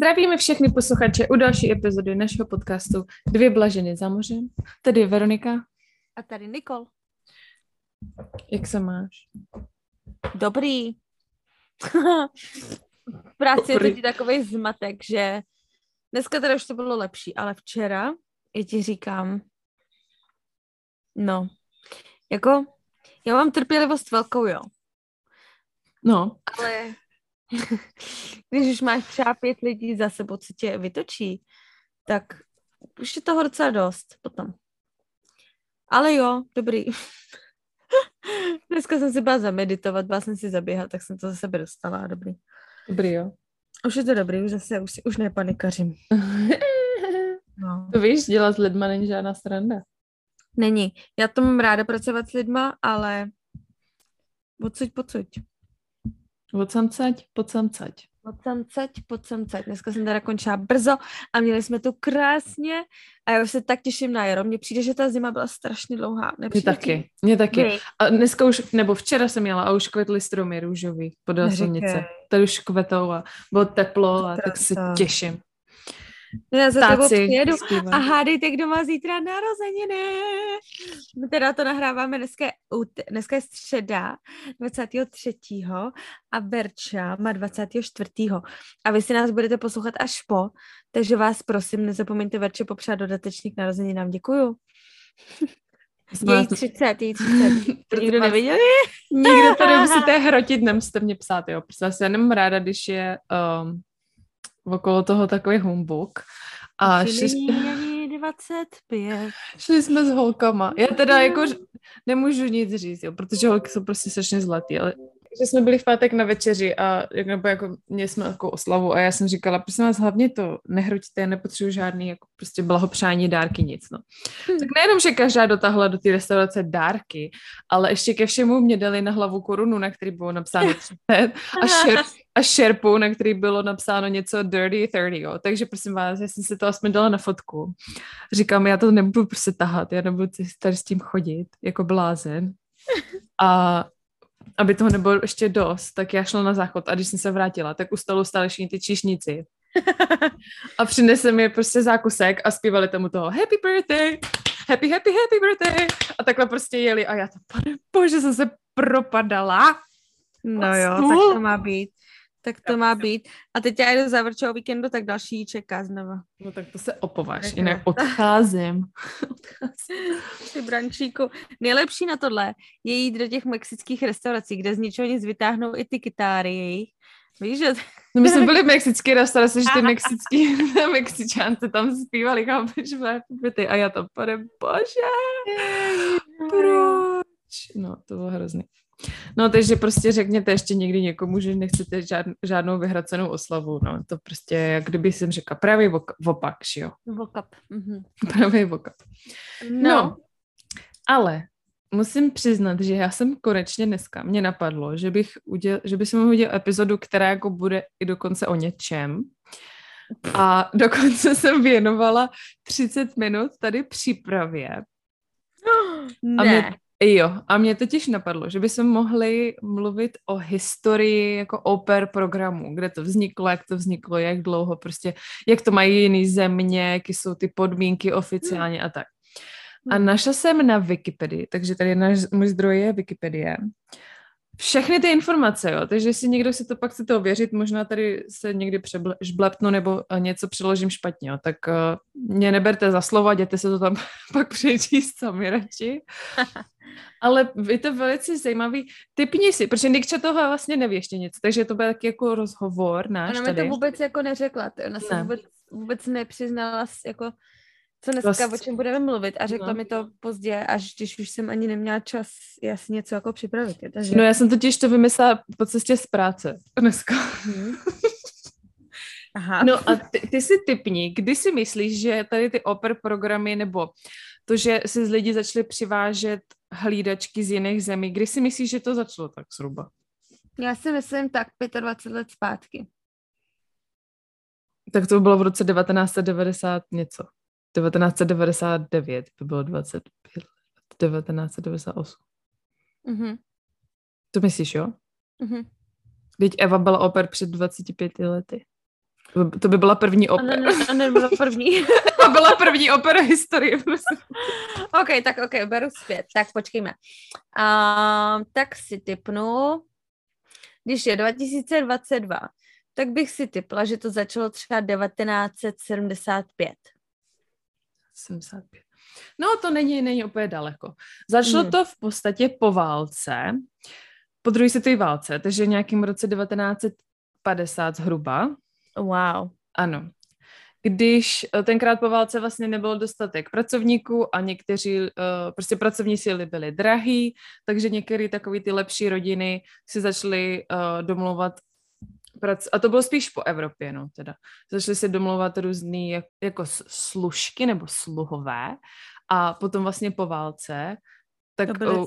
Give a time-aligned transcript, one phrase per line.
[0.00, 4.48] Zdravíme všechny posluchače u další epizody našeho podcastu Dvě blaženy za mořem.
[4.82, 5.64] Tady je Veronika.
[6.16, 6.86] A tady Nikol.
[8.52, 9.28] Jak se máš?
[10.34, 10.92] Dobrý.
[13.06, 13.88] v práci Dobrý.
[13.88, 15.40] je teď takový zmatek, že
[16.12, 18.12] dneska teda už to bylo lepší, ale včera,
[18.56, 19.40] já ti říkám,
[21.16, 21.48] no,
[22.30, 22.66] jako,
[23.26, 24.60] já mám trpělivost velkou, jo.
[26.04, 26.40] No.
[26.58, 26.94] Ale
[28.50, 31.42] když už máš třeba pět lidí za sebou, co tě vytočí,
[32.04, 32.24] tak
[33.00, 34.54] už je toho docela dost potom.
[35.88, 36.84] Ale jo, dobrý.
[38.70, 42.06] Dneska jsem si byla zameditovat, byla jsem si zaběhat, tak jsem to za sebe dostala.
[42.06, 42.32] Dobrý.
[42.88, 43.32] Dobrý, jo.
[43.86, 45.94] Už je to dobrý, už zase už, už nepanikařím.
[47.56, 47.90] no.
[47.92, 49.76] To víš, dělat s lidma není žádná stranda.
[50.56, 50.92] Není.
[51.18, 53.30] Já to mám ráda pracovat s lidma, ale
[54.62, 55.26] odsuď, pocud.
[56.54, 57.94] Od samcať, pod samcať.
[58.26, 59.64] Od samcať, pod samcať.
[59.64, 60.96] Dneska jsem teda končila brzo
[61.32, 62.74] a měli jsme to krásně
[63.26, 64.44] a já už se tak těším na jaro.
[64.44, 66.32] Mně přijde, že ta zima byla strašně dlouhá.
[66.38, 67.78] Mně taky, mně taky.
[67.98, 72.04] A dneska už, nebo včera jsem měla a už kvetly stromy růžový podél silnice.
[72.28, 75.40] Tady už kvetou a bylo teplo a tak se těším.
[76.52, 77.56] Já za tebou přijedu
[77.92, 80.20] a hádejte, kdo má zítra narozeniny.
[81.20, 82.46] My teda to nahráváme dneska,
[83.10, 84.16] dneska je středa
[84.60, 85.34] 23.
[86.32, 88.10] a Berča má 24.
[88.84, 90.48] A vy si nás budete poslouchat až po,
[90.92, 94.10] takže vás prosím, nezapomeňte Verče popřát dodatečný k narozeninám.
[94.10, 94.56] Děkuju.
[96.30, 98.00] Její 30, její 30.
[98.00, 98.56] Nikdo neviděl?
[99.12, 101.60] Nikdo to nemusíte hrotit, nemusíte mě psát, jo.
[101.60, 103.18] Prostě já nemám ráda, když je
[103.62, 103.80] um,
[104.64, 106.18] okolo toho takový humbuk.
[106.78, 107.52] A šli jsme...
[108.18, 109.30] 25.
[109.58, 110.74] Šli jsme s holkama.
[110.78, 111.44] Já teda jako
[112.06, 114.94] nemůžu nic říct, jo, protože holky jsou prostě strašně zlatý, ale
[115.40, 119.00] že jsme byli v pátek na večeři a nebo jako měli jsme jako oslavu a
[119.00, 123.86] já jsem říkala, prosím vás, hlavně to nehroťte, nepotřebuji žádný jako prostě blahopřání, dárky, nic,
[123.92, 123.98] no.
[124.46, 124.58] Hmm.
[124.58, 127.30] Tak nejenom, že každá dotáhla do té restaurace dárky,
[127.70, 130.74] ale ještě ke všemu mě dali na hlavu korunu, na který bylo napsáno
[131.08, 131.32] 30
[131.62, 131.98] a, šer,
[132.40, 135.38] a šerpu, na který bylo napsáno něco dirty 30, jo.
[135.38, 137.72] Takže prosím vás, já jsem si to aspoň dala na fotku.
[138.32, 140.26] Říkám, já to nebudu prostě tahat, já nebudu
[140.58, 142.52] tady s tím chodit, jako blázen.
[143.42, 143.84] A
[144.58, 147.74] aby toho nebylo ještě dost, tak já šla na záchod a když jsem se vrátila,
[147.74, 149.44] tak u stolu stále všichni ty číšníci.
[150.78, 154.18] a přinesli mi prostě zákusek a zpívali tomu toho happy birthday,
[154.68, 155.86] happy, happy, happy birthday
[156.18, 159.76] a takhle prostě jeli a já to, pane bože, jsem se propadala.
[160.44, 161.90] No jo, tak to má být.
[162.42, 163.28] Tak to má být.
[163.54, 166.16] A teď já jdu za víkendu, tak další čeká znova.
[166.40, 168.82] No tak to se opováš, jinak odcházím.
[170.52, 171.30] Ty brančíku.
[171.60, 175.84] Nejlepší na tohle je jít do těch mexických restaurací, kde z ničeho nic vytáhnou i
[175.84, 176.86] ty kytáry
[177.40, 177.72] Víš, že...
[178.14, 180.56] No my jsme byli v mexické restauraci, že ty mexický,
[180.92, 182.94] mexičánci tam zpívali, chápeš,
[183.56, 185.10] ty a já tam, pane bože,
[186.48, 187.56] proč?
[187.76, 188.64] No, to bylo hrozný.
[189.36, 194.18] No, takže prostě řekněte ještě někdy někomu, že nechcete žád, žádnou vyhracenou oslavu, no, to
[194.22, 195.90] prostě, jak kdyby jsem řekla, pravý
[196.24, 196.90] vopak, že jo?
[197.06, 197.46] Vokap.
[197.70, 198.02] Mhm.
[198.32, 198.94] Pravý vokap.
[199.70, 199.80] No.
[199.82, 200.16] no,
[201.08, 201.42] ale
[201.94, 206.28] musím přiznat, že já jsem konečně dneska, mě napadlo, že bych uděl, že bych mohl
[206.28, 209.22] udělat epizodu, která jako bude i dokonce o něčem.
[210.34, 212.30] A dokonce jsem věnovala
[212.62, 214.68] 30 minut tady přípravě.
[216.22, 216.36] Ne.
[216.38, 222.08] A mě, Jo, a mě totiž napadlo, že bychom mohli mluvit o historii jako oper
[222.12, 225.14] programu, kde to vzniklo, jak to vzniklo, jak dlouho, prostě,
[225.48, 229.06] jak to mají jiný země, jaké jsou ty podmínky oficiálně a tak.
[229.90, 230.04] A hmm.
[230.04, 233.56] našla jsem na Wikipedii, takže tady náš, můj zdroj je Wikipedie.
[234.60, 238.24] Všechny ty informace, jo, takže jestli někdo si to pak chce to ověřit, možná tady
[238.28, 243.58] se někdy přeblepnu nebo něco přeložím špatně, jo, tak uh, mě neberte za slova, jděte
[243.58, 243.96] se to tam
[244.32, 246.00] pak přečíst sami radši.
[247.22, 248.88] Ale je to velice zajímavý.
[249.14, 253.10] Typni si, protože Nikča toho vlastně neví ještě nic, takže to byl taky jako rozhovor
[253.10, 255.00] náš Ona mi to vůbec jako neřekla, ona ne.
[255.00, 255.40] se vůbec,
[255.72, 257.30] vůbec nepřiznala jako
[258.00, 258.54] co dneska, Vlast...
[258.54, 259.74] o čem budeme mluvit a řekla no.
[259.74, 262.28] mi to pozdě, až když už jsem ani neměla čas
[262.62, 263.76] jasně něco jako připravit.
[263.94, 264.16] Takže...
[264.16, 267.14] No já jsem totiž to vymyslela po cestě z práce dneska.
[267.14, 267.76] Hmm.
[269.34, 269.64] Aha.
[269.64, 273.88] No a ty, ty si typni, kdy si myslíš, že tady ty oper programy nebo
[274.44, 276.40] to, že si z lidi začali přivážet
[276.72, 279.90] hlídačky z jiných zemí, kdy si myslíš, že to začalo tak zhruba?
[280.58, 281.48] Já si myslím tak
[281.80, 282.86] 25 let zpátky.
[284.92, 287.24] Tak to bylo v roce 1990 něco.
[287.72, 290.46] 1999 by bylo 25 let.
[291.00, 292.22] 1998.
[293.04, 293.36] Mhm.
[294.30, 294.92] To myslíš, jo?
[295.38, 295.62] Mhm.
[296.38, 298.64] Teď Eva byla oper před 25 lety.
[299.60, 300.52] To by byla první opera.
[300.52, 301.70] A ne, ne, nebyla první.
[302.24, 303.76] to byla první opera historie.
[305.00, 306.26] ok, tak ok, beru zpět.
[306.34, 306.90] Tak počkejme.
[306.90, 306.94] Uh,
[308.52, 309.82] tak si typnu,
[310.84, 312.40] když je 2022,
[312.94, 316.74] tak bych si typla, že to začalo třeba 1975.
[318.26, 318.82] 75.
[319.38, 320.94] No, to není, není úplně daleko.
[321.30, 321.70] Začalo hmm.
[321.70, 323.52] to v podstatě po válce,
[324.42, 328.56] po druhé světové válce, takže nějakým roce 1950 zhruba.
[328.96, 329.50] Wow.
[329.78, 330.10] Ano.
[330.82, 335.06] Když eh, tenkrát po válce vlastně nebylo dostatek pracovníků a někteří, uh,
[335.54, 337.34] prostě pracovní síly byly drahý,
[337.64, 341.60] takže některé takové ty lepší rodiny si začaly uh, domluvat
[342.40, 344.34] prac, a to bylo spíš po Evropě, no teda.
[344.72, 348.76] Začaly se domluvat různý jak, jako služky nebo sluhové
[349.28, 350.96] a potom vlastně po válce
[351.56, 352.06] tak to byly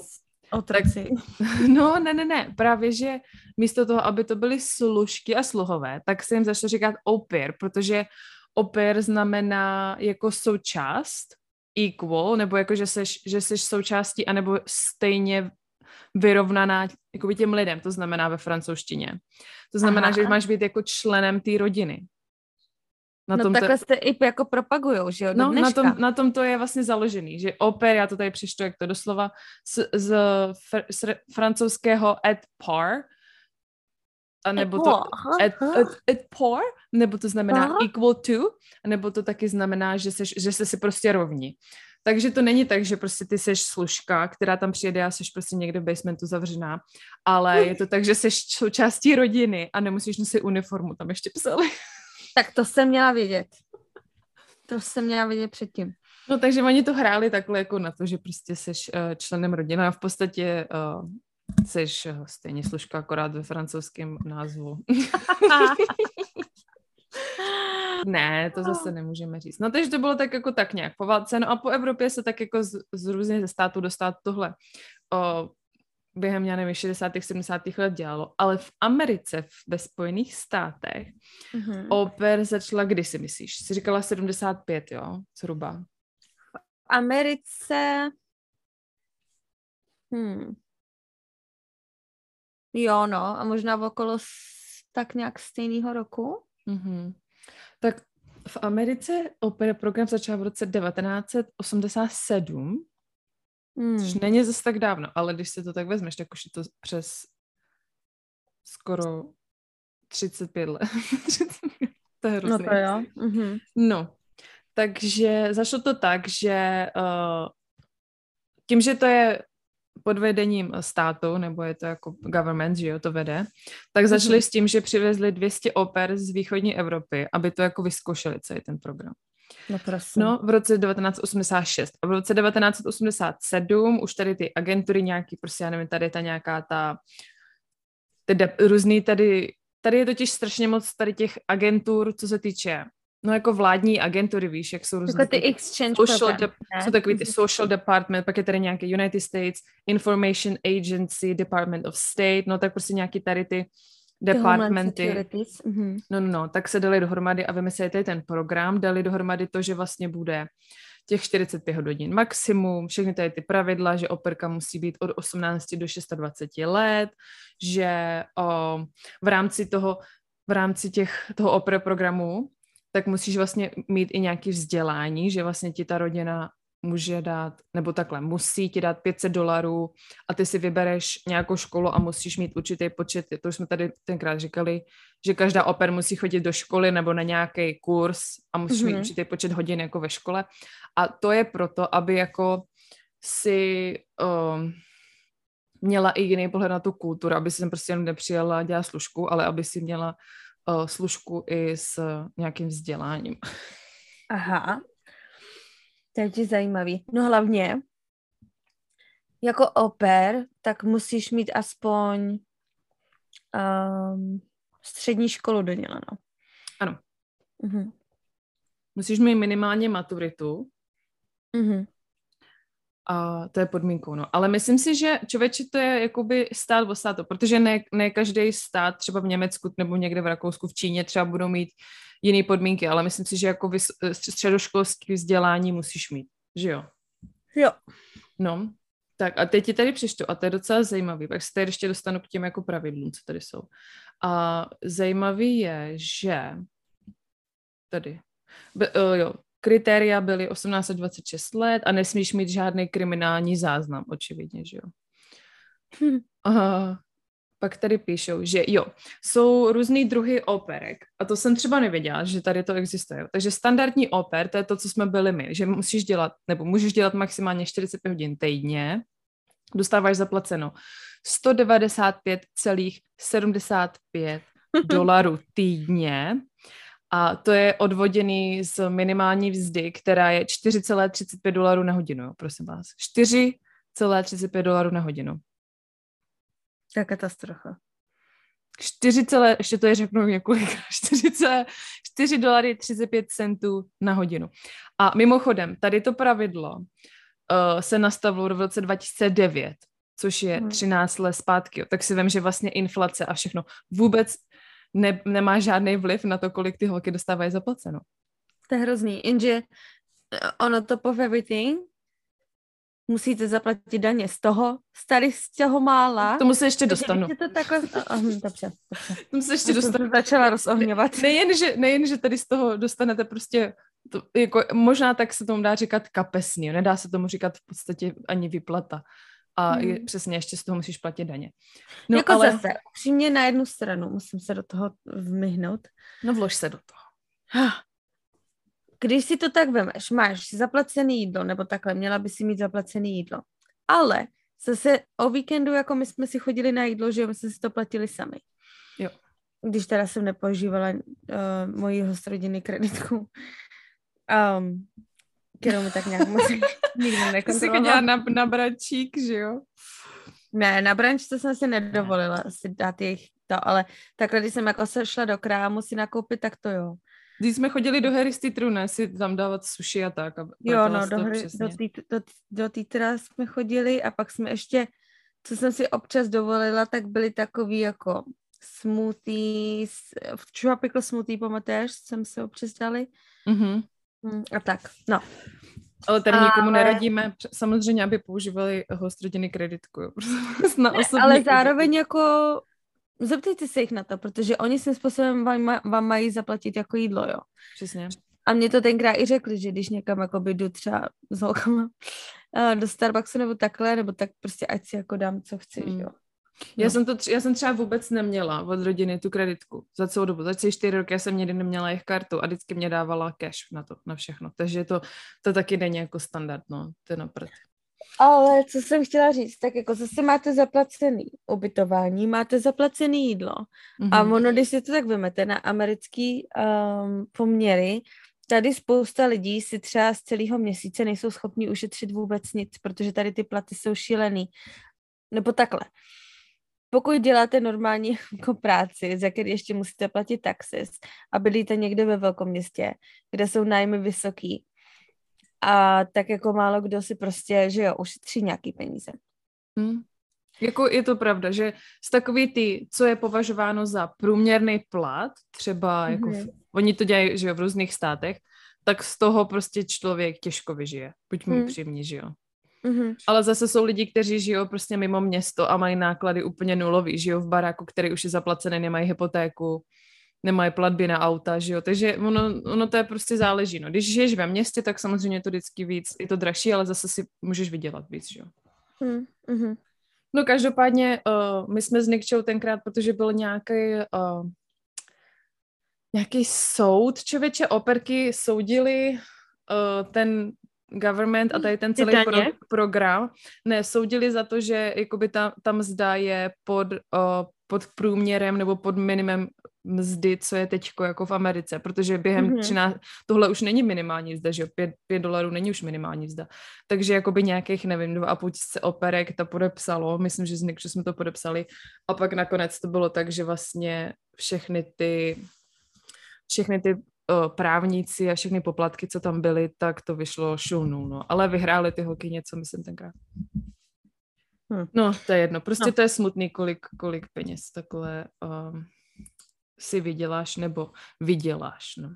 [0.52, 1.10] otroci.
[1.38, 2.54] Tak, no, ne, ne, ne.
[2.58, 3.20] Právě, že
[3.58, 8.06] místo toho, aby to byly služky a sluhové, tak se jim začalo říkat opěr, protože
[8.54, 11.28] opěr znamená jako součást,
[11.80, 15.52] equal, nebo jako, že seš, že seš součástí, anebo stejně
[16.16, 19.20] vyrovnaná jako těm lidem, to znamená ve francouzštině.
[19.72, 20.16] To znamená, Aha.
[20.16, 22.08] že máš být jako členem té rodiny.
[23.28, 23.86] Na no tom takhle to...
[23.88, 27.40] se i jako propagujou, že jo, No, na tom, na tom to je vlastně založený,
[27.40, 29.32] že oper, já to tady přečtu, jak to doslova,
[29.68, 30.16] z, z,
[30.70, 32.94] fr, z francouzského et par,
[34.46, 35.02] a nebo to
[35.42, 36.62] et, et, et par,
[36.92, 37.78] nebo to znamená Aha.
[37.86, 38.50] equal to,
[38.88, 41.56] nebo to taky znamená, že, seš, že jste si prostě rovní.
[42.04, 45.56] Takže to není tak, že prostě ty seš služka, která tam přijede a seš prostě
[45.56, 46.80] někde v basementu zavřená,
[47.26, 51.70] ale je to tak, že seš součástí rodiny a nemusíš nosit uniformu, tam ještě psali.
[52.36, 53.48] Tak to jsem měla vědět.
[54.66, 55.94] To jsem měla vědět předtím.
[56.30, 59.84] No takže oni to hráli takhle jako na to, že prostě seš uh, členem rodiny
[59.84, 61.10] a v podstatě uh,
[61.66, 64.78] seš uh, stejně služka, akorát ve francouzském názvu.
[68.06, 69.60] ne, to zase nemůžeme říct.
[69.60, 71.40] No takže to bylo tak jako tak nějak po válce.
[71.40, 74.54] No a po Evropě se tak jako z, z různých ze států dostat tohle.
[75.14, 75.50] O,
[76.16, 77.12] během, já nevím, 60.
[77.20, 77.62] 70.
[77.78, 81.08] let dělalo, ale v Americe, v, ve Spojených státech,
[81.54, 81.88] mm-hmm.
[81.90, 83.56] oper začala, kdy si myslíš?
[83.56, 85.20] Jsi říkala 75, jo?
[85.42, 85.84] Zhruba.
[86.54, 88.10] V Americe...
[90.12, 90.56] Hmm.
[92.74, 94.18] Jo, no, a možná v okolo
[94.92, 96.44] tak nějak stejného roku.
[96.68, 97.14] Mm-hmm.
[97.84, 98.02] Tak
[98.48, 102.86] v Americe opera program začal v roce 1987
[103.78, 104.00] Hmm.
[104.00, 106.70] Což není zase tak dávno, ale když se to tak vezmeš, tak už je to
[106.82, 107.22] přes
[108.64, 109.24] skoro
[110.08, 110.82] 35 let.
[112.20, 112.52] to je hrozný.
[112.52, 113.04] No to jo.
[113.18, 113.60] Mm-hmm.
[113.76, 114.16] No,
[114.74, 117.48] takže zašlo to tak, že uh,
[118.66, 119.44] tím, že to je
[120.04, 123.46] pod vedením státu, nebo je to jako government, že jo, to vede,
[123.94, 124.48] tak začali mm-hmm.
[124.48, 128.78] s tím, že přivezli 200 oper z východní Evropy, aby to jako vyzkoušeli celý ten
[128.80, 129.14] program.
[129.70, 130.24] No prosím.
[130.24, 131.92] No, v roce 1986.
[132.02, 136.62] A v roce 1987 už tady ty agentury nějaký, prostě já nevím, tady ta nějaká
[136.62, 136.98] ta,
[138.26, 142.86] ty de, různý tady, tady je totiž strašně moc tady těch agentur, co se týče
[143.26, 145.22] No jako vládní agentury, víš, jak jsou různé.
[145.24, 148.92] Jako ty exchange social program, de- Jsou takový ty social department, pak je tady nějaký
[148.92, 149.56] United States
[149.88, 153.66] Information Agency, Department of State, no tak prostě nějaký tady ty
[154.22, 155.08] departmenty.
[155.66, 155.98] Mm-hmm.
[156.12, 159.74] No, no, no, tak se dali dohromady a vymysleli ten program, dali dohromady to, že
[159.76, 160.48] vlastně bude
[161.06, 165.86] těch 45 hodin maximum, všechny tady ty pravidla, že operka musí být od 18 do
[166.16, 167.10] 26 let,
[167.64, 168.80] že o,
[169.22, 169.98] v rámci toho,
[170.48, 172.50] v rámci těch, toho opera programu,
[172.96, 176.50] tak musíš vlastně mít i nějaké vzdělání, že vlastně ti ta rodina
[176.86, 179.90] může dát, nebo takhle, musí ti dát 500 dolarů
[180.30, 183.92] a ty si vybereš nějakou školu a musíš mít určitý počet, to už jsme tady
[184.06, 184.82] tenkrát říkali,
[185.26, 188.20] že každá oper musí chodit do školy nebo na nějaký kurz
[188.54, 188.86] a musíš mm-hmm.
[188.86, 189.00] mít mhm.
[189.00, 190.46] určitý počet hodin jako ve škole.
[190.96, 192.64] A to je proto, aby jako
[193.24, 194.00] si
[194.56, 194.74] um,
[195.82, 199.34] měla i jiný pohled na tu kulturu, aby si sem prostě jenom nepřijela dělat služku,
[199.34, 200.16] ale aby si měla
[200.68, 202.00] uh, služku i s
[202.38, 203.36] nějakým vzděláním.
[204.30, 204.82] Aha,
[206.16, 207.06] takže zajímavý.
[207.14, 207.82] No hlavně,
[209.42, 212.40] jako oper, tak musíš mít aspoň
[214.14, 214.42] um,
[214.82, 216.18] střední školu dodělanou.
[216.80, 217.00] Ano.
[217.64, 217.92] Uh-huh.
[218.96, 220.70] Musíš mít minimálně maturitu.
[221.56, 221.88] Uh-huh.
[223.10, 224.36] A to je podmínkou, no.
[224.36, 228.54] Ale myslím si, že člověče to je jakoby stát o státu, protože ne, ne každý
[228.54, 231.70] stát, třeba v Německu nebo někde v Rakousku, v Číně třeba budou mít
[232.22, 236.84] jiné podmínky, ale myslím si, že jako vys, středoškolské vzdělání musíš mít, že jo?
[237.56, 237.72] Jo.
[238.40, 238.70] No,
[239.18, 241.88] tak a teď ti tady přečtu a to je docela zajímavý, pak se tady ještě
[241.88, 243.62] dostanu k těm jako pravidlům, co tady jsou.
[244.24, 246.58] A zajímavý je, že
[247.90, 248.20] tady.
[248.76, 249.34] Be, uh, jo,
[249.64, 254.84] kritéria byly 18 a 26 let a nesmíš mít žádný kriminální záznam, očividně, že jo.
[256.02, 256.20] Hm.
[256.48, 256.96] Uh,
[257.60, 258.86] pak tady píšou, že jo,
[259.26, 263.28] jsou různý druhy operek a to jsem třeba nevěděla, že tady to existuje.
[263.32, 266.94] Takže standardní oper, to je to, co jsme byli my, že musíš dělat, nebo můžeš
[266.94, 269.02] dělat maximálně 45 hodin týdně,
[269.76, 270.74] dostáváš zaplaceno
[271.46, 274.42] 195,75
[274.86, 276.36] dolarů týdně
[277.16, 282.88] a to je odvoděný z minimální vzdy, která je 4,35 dolarů na hodinu, prosím vás.
[283.18, 285.36] 4,35 dolarů na hodinu.
[286.94, 287.78] To je katastrofa.
[288.80, 289.26] 4,
[289.58, 290.70] ještě to je řeknu několik,
[292.04, 294.50] 4, dolary 35 centů na hodinu.
[294.98, 296.86] A mimochodem, tady to pravidlo uh,
[297.80, 299.76] se nastavilo v roce 2009,
[300.20, 301.26] což je 13 hmm.
[301.26, 301.80] let zpátky.
[301.80, 301.86] Jo.
[301.90, 304.36] Tak si vím, že vlastně inflace a všechno vůbec
[304.94, 308.00] ne, nemá žádný vliv na to, kolik ty holky dostávají zaplaceno.
[308.70, 311.80] To je hrozný, jenže eh, ono to of everything
[313.08, 316.38] musíte zaplatit daně z toho, starý z toho mála.
[316.38, 317.28] Tomu se ještě dostanu.
[317.28, 317.80] To takhle...
[318.10, 318.72] Oh, dobře, dobře.
[319.32, 320.10] Tomu se ještě dostanu.
[320.14, 321.18] začala rozohňovat.
[321.18, 323.74] Ne, nejen, že, nejen, že tady z toho dostanete prostě
[324.10, 328.14] to, jako, možná tak se tomu dá říkat kapesný, nedá se tomu říkat v podstatě
[328.28, 329.04] ani vyplata.
[329.56, 329.90] A hmm.
[329.90, 331.52] je, přesně ještě z toho musíš platit daně.
[332.10, 332.52] No, jako ale...
[332.52, 335.88] zase, upřímně na jednu stranu, musím se do toho vmyhnout.
[336.24, 337.70] No vlož se do toho.
[339.00, 343.18] Když si to tak vemeš, máš zaplacený jídlo, nebo takhle, měla by si mít zaplacený
[343.18, 343.42] jídlo.
[343.88, 344.28] Ale
[344.66, 347.70] zase o víkendu, jako my jsme si chodili na jídlo, že my jsme si to
[347.70, 348.38] platili sami.
[349.00, 349.10] Jo.
[349.62, 351.00] Když teda jsem nepoužívala uh,
[351.80, 353.30] moji hostrodiny kreditku.
[354.58, 354.88] Um,
[355.70, 356.50] kterou mi tak nějak moc
[356.98, 358.00] nikdy nekontrolovala.
[358.00, 359.62] Jsi na, na brančík, že jo?
[360.54, 364.68] Ne, na branč to jsem si nedovolila si dát jejich to, ale takhle, když jsem
[364.68, 366.96] jako se šla do krámu si nakoupit, tak to jo.
[367.40, 370.40] Když jsme chodili do Harry Titru, ne, si tam dávat sushi a tak.
[370.40, 372.20] A jo, no, do, hry, do, tý, do,
[372.52, 374.88] do Titra jsme chodili a pak jsme ještě,
[375.44, 378.24] co jsem si občas dovolila, tak byly takový jako
[378.62, 379.94] smoothies,
[380.62, 383.08] tropical smoothie, pamatuješ, jsem se občas dali.
[383.48, 383.84] Mm-hmm.
[384.52, 385.20] A tak, no.
[386.08, 386.46] Ale tady Ale...
[386.46, 390.02] nikomu neradíme, samozřejmě, aby používali host rodiny kreditku.
[390.78, 392.22] na Ale zároveň jako
[393.20, 397.26] Zeptejte se jich na to, protože oni svým způsobem vám, vám mají zaplatit jako jídlo,
[397.30, 397.40] jo.
[397.76, 398.10] Přesně.
[398.46, 401.90] A mě to tenkrát i řekli, že když někam jako jdu třeba s holkama
[402.76, 406.00] do Starbucksu nebo takhle, nebo tak prostě ať si jako dám, co chci, mm.
[406.00, 406.10] jo.
[406.78, 406.90] Já, no.
[406.90, 410.44] jsem to, já jsem třeba vůbec neměla od rodiny tu kreditku za celou dobu.
[410.44, 413.84] Za celé čtyři roky jsem někdy neměla jejich kartu a vždycky mě dávala cash na
[413.84, 414.52] to, na všechno.
[414.56, 415.02] Takže to,
[415.42, 417.50] to taky není jako standard, no, to je naprd.
[418.20, 423.54] Ale co jsem chtěla říct, tak jako zase máte zaplacený ubytování, máte zaplacený jídlo
[424.02, 424.10] mm-hmm.
[424.12, 428.02] a ono, když si to tak vymete na americký um, poměry,
[428.48, 433.32] tady spousta lidí si třeba z celého měsíce nejsou schopni ušetřit vůbec nic, protože tady
[433.32, 434.46] ty platy jsou šílený.
[435.32, 435.82] Nebo takhle.
[436.94, 440.90] Pokud děláte normální jako práci, za který ještě musíte platit taxes
[441.32, 442.94] a bydlíte někde ve velkom městě,
[443.32, 444.64] kde jsou nájmy vysoký,
[445.62, 449.12] a tak jako málo kdo si prostě, že jo, ušetří nějaký peníze.
[449.78, 450.02] Hmm.
[450.62, 451.74] Jako je to pravda, že
[452.04, 456.46] z takový ty, co je považováno za průměrný plat, třeba jako mm-hmm.
[456.46, 458.38] v, oni to dělají, že jo, v různých státech,
[458.84, 461.14] tak z toho prostě člověk těžko vyžije.
[461.30, 461.64] Buďme mm.
[461.64, 462.30] upřímní, že jo.
[462.86, 463.16] Mm-hmm.
[463.28, 467.40] Ale zase jsou lidi, kteří žijou prostě mimo město a mají náklady úplně nulový, žijou
[467.40, 469.84] v baráku, který už je zaplacený, nemají hypotéku,
[470.44, 473.90] nemají platby na auta, že jo, takže ono, ono to je prostě záleží, no.
[473.90, 477.08] Když žiješ ve městě, tak samozřejmě je to vždycky víc, je to dražší, ale zase
[477.08, 478.46] si můžeš vydělat víc, že jo.
[479.02, 479.76] Hmm, mm-hmm.
[480.36, 484.50] No každopádně uh, my jsme s Nikčou tenkrát, protože byl nějaký uh,
[486.16, 490.52] nějaký soud, člověče operky soudili uh, ten
[490.94, 492.38] government a tady ten celý pro,
[492.70, 493.30] program,
[493.68, 496.98] ne, soudili za to, že jakoby ta, ta mzda je pod, uh,
[497.68, 499.48] pod průměrem nebo pod minimem
[499.84, 502.62] mzdy, co je teď jako v Americe, protože během mm-hmm.
[502.62, 506.48] 13, tohle už není minimální mzda, že jo, 5, 5 dolarů není už minimální mzda.
[506.88, 510.90] Takže jakoby nějakých, nevím, dva a půl tisíce operek to podepsalo, myslím, že z že
[510.90, 511.66] jsme to podepsali
[512.08, 515.38] a pak nakonec to bylo tak, že vlastně všechny ty
[516.52, 516.98] všechny ty o,
[517.48, 521.32] právníci a všechny poplatky, co tam byly, tak to vyšlo šulnou, no.
[521.32, 523.14] Ale vyhráli ty holky něco, myslím, tenkrát.
[524.72, 524.86] Hmm.
[524.94, 525.62] No, to je jedno.
[525.62, 525.92] Prostě no.
[525.92, 528.28] to je smutný, kolik, kolik peněz takhle
[528.72, 528.86] um,
[529.80, 531.96] si vyděláš nebo vyděláš.
[531.98, 532.10] No.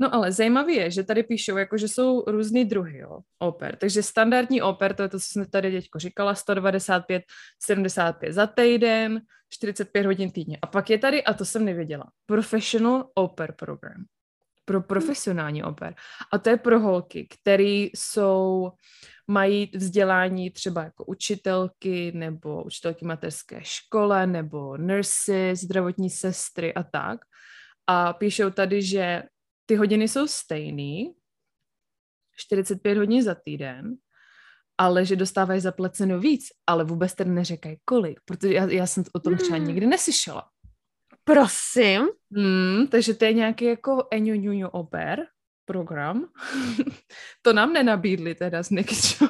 [0.00, 3.76] No ale zajímavé je, že tady píšou, jako, že jsou různý druhy jo, oper.
[3.76, 7.22] Takže standardní oper, to je to, co jsem tady teď říkala, 195,
[7.62, 9.20] 75 za týden,
[9.50, 10.58] 45 hodin týdně.
[10.62, 14.04] A pak je tady, a to jsem nevěděla, Professional Oper Program.
[14.64, 15.94] pro profesionální oper.
[16.32, 18.70] A to je pro holky, které jsou,
[19.26, 27.20] mají vzdělání třeba jako učitelky nebo učitelky mateřské škole nebo nurses, zdravotní sestry a tak.
[27.86, 29.22] A píšou tady, že
[29.66, 31.14] ty hodiny jsou stejný,
[32.36, 33.96] 45 hodin za týden,
[34.78, 39.20] ale že dostávají zaplaceno víc, ale vůbec tedy neříkají kolik, protože já, já jsem o
[39.20, 39.66] tom třeba hmm.
[39.66, 40.48] nikdy neslyšela.
[41.24, 42.08] Prosím.
[42.36, 45.26] Hmm, takže to je nějaký jako Eňuňuňu oper
[45.64, 46.28] program.
[47.42, 49.22] to nám nenabídli teda z Next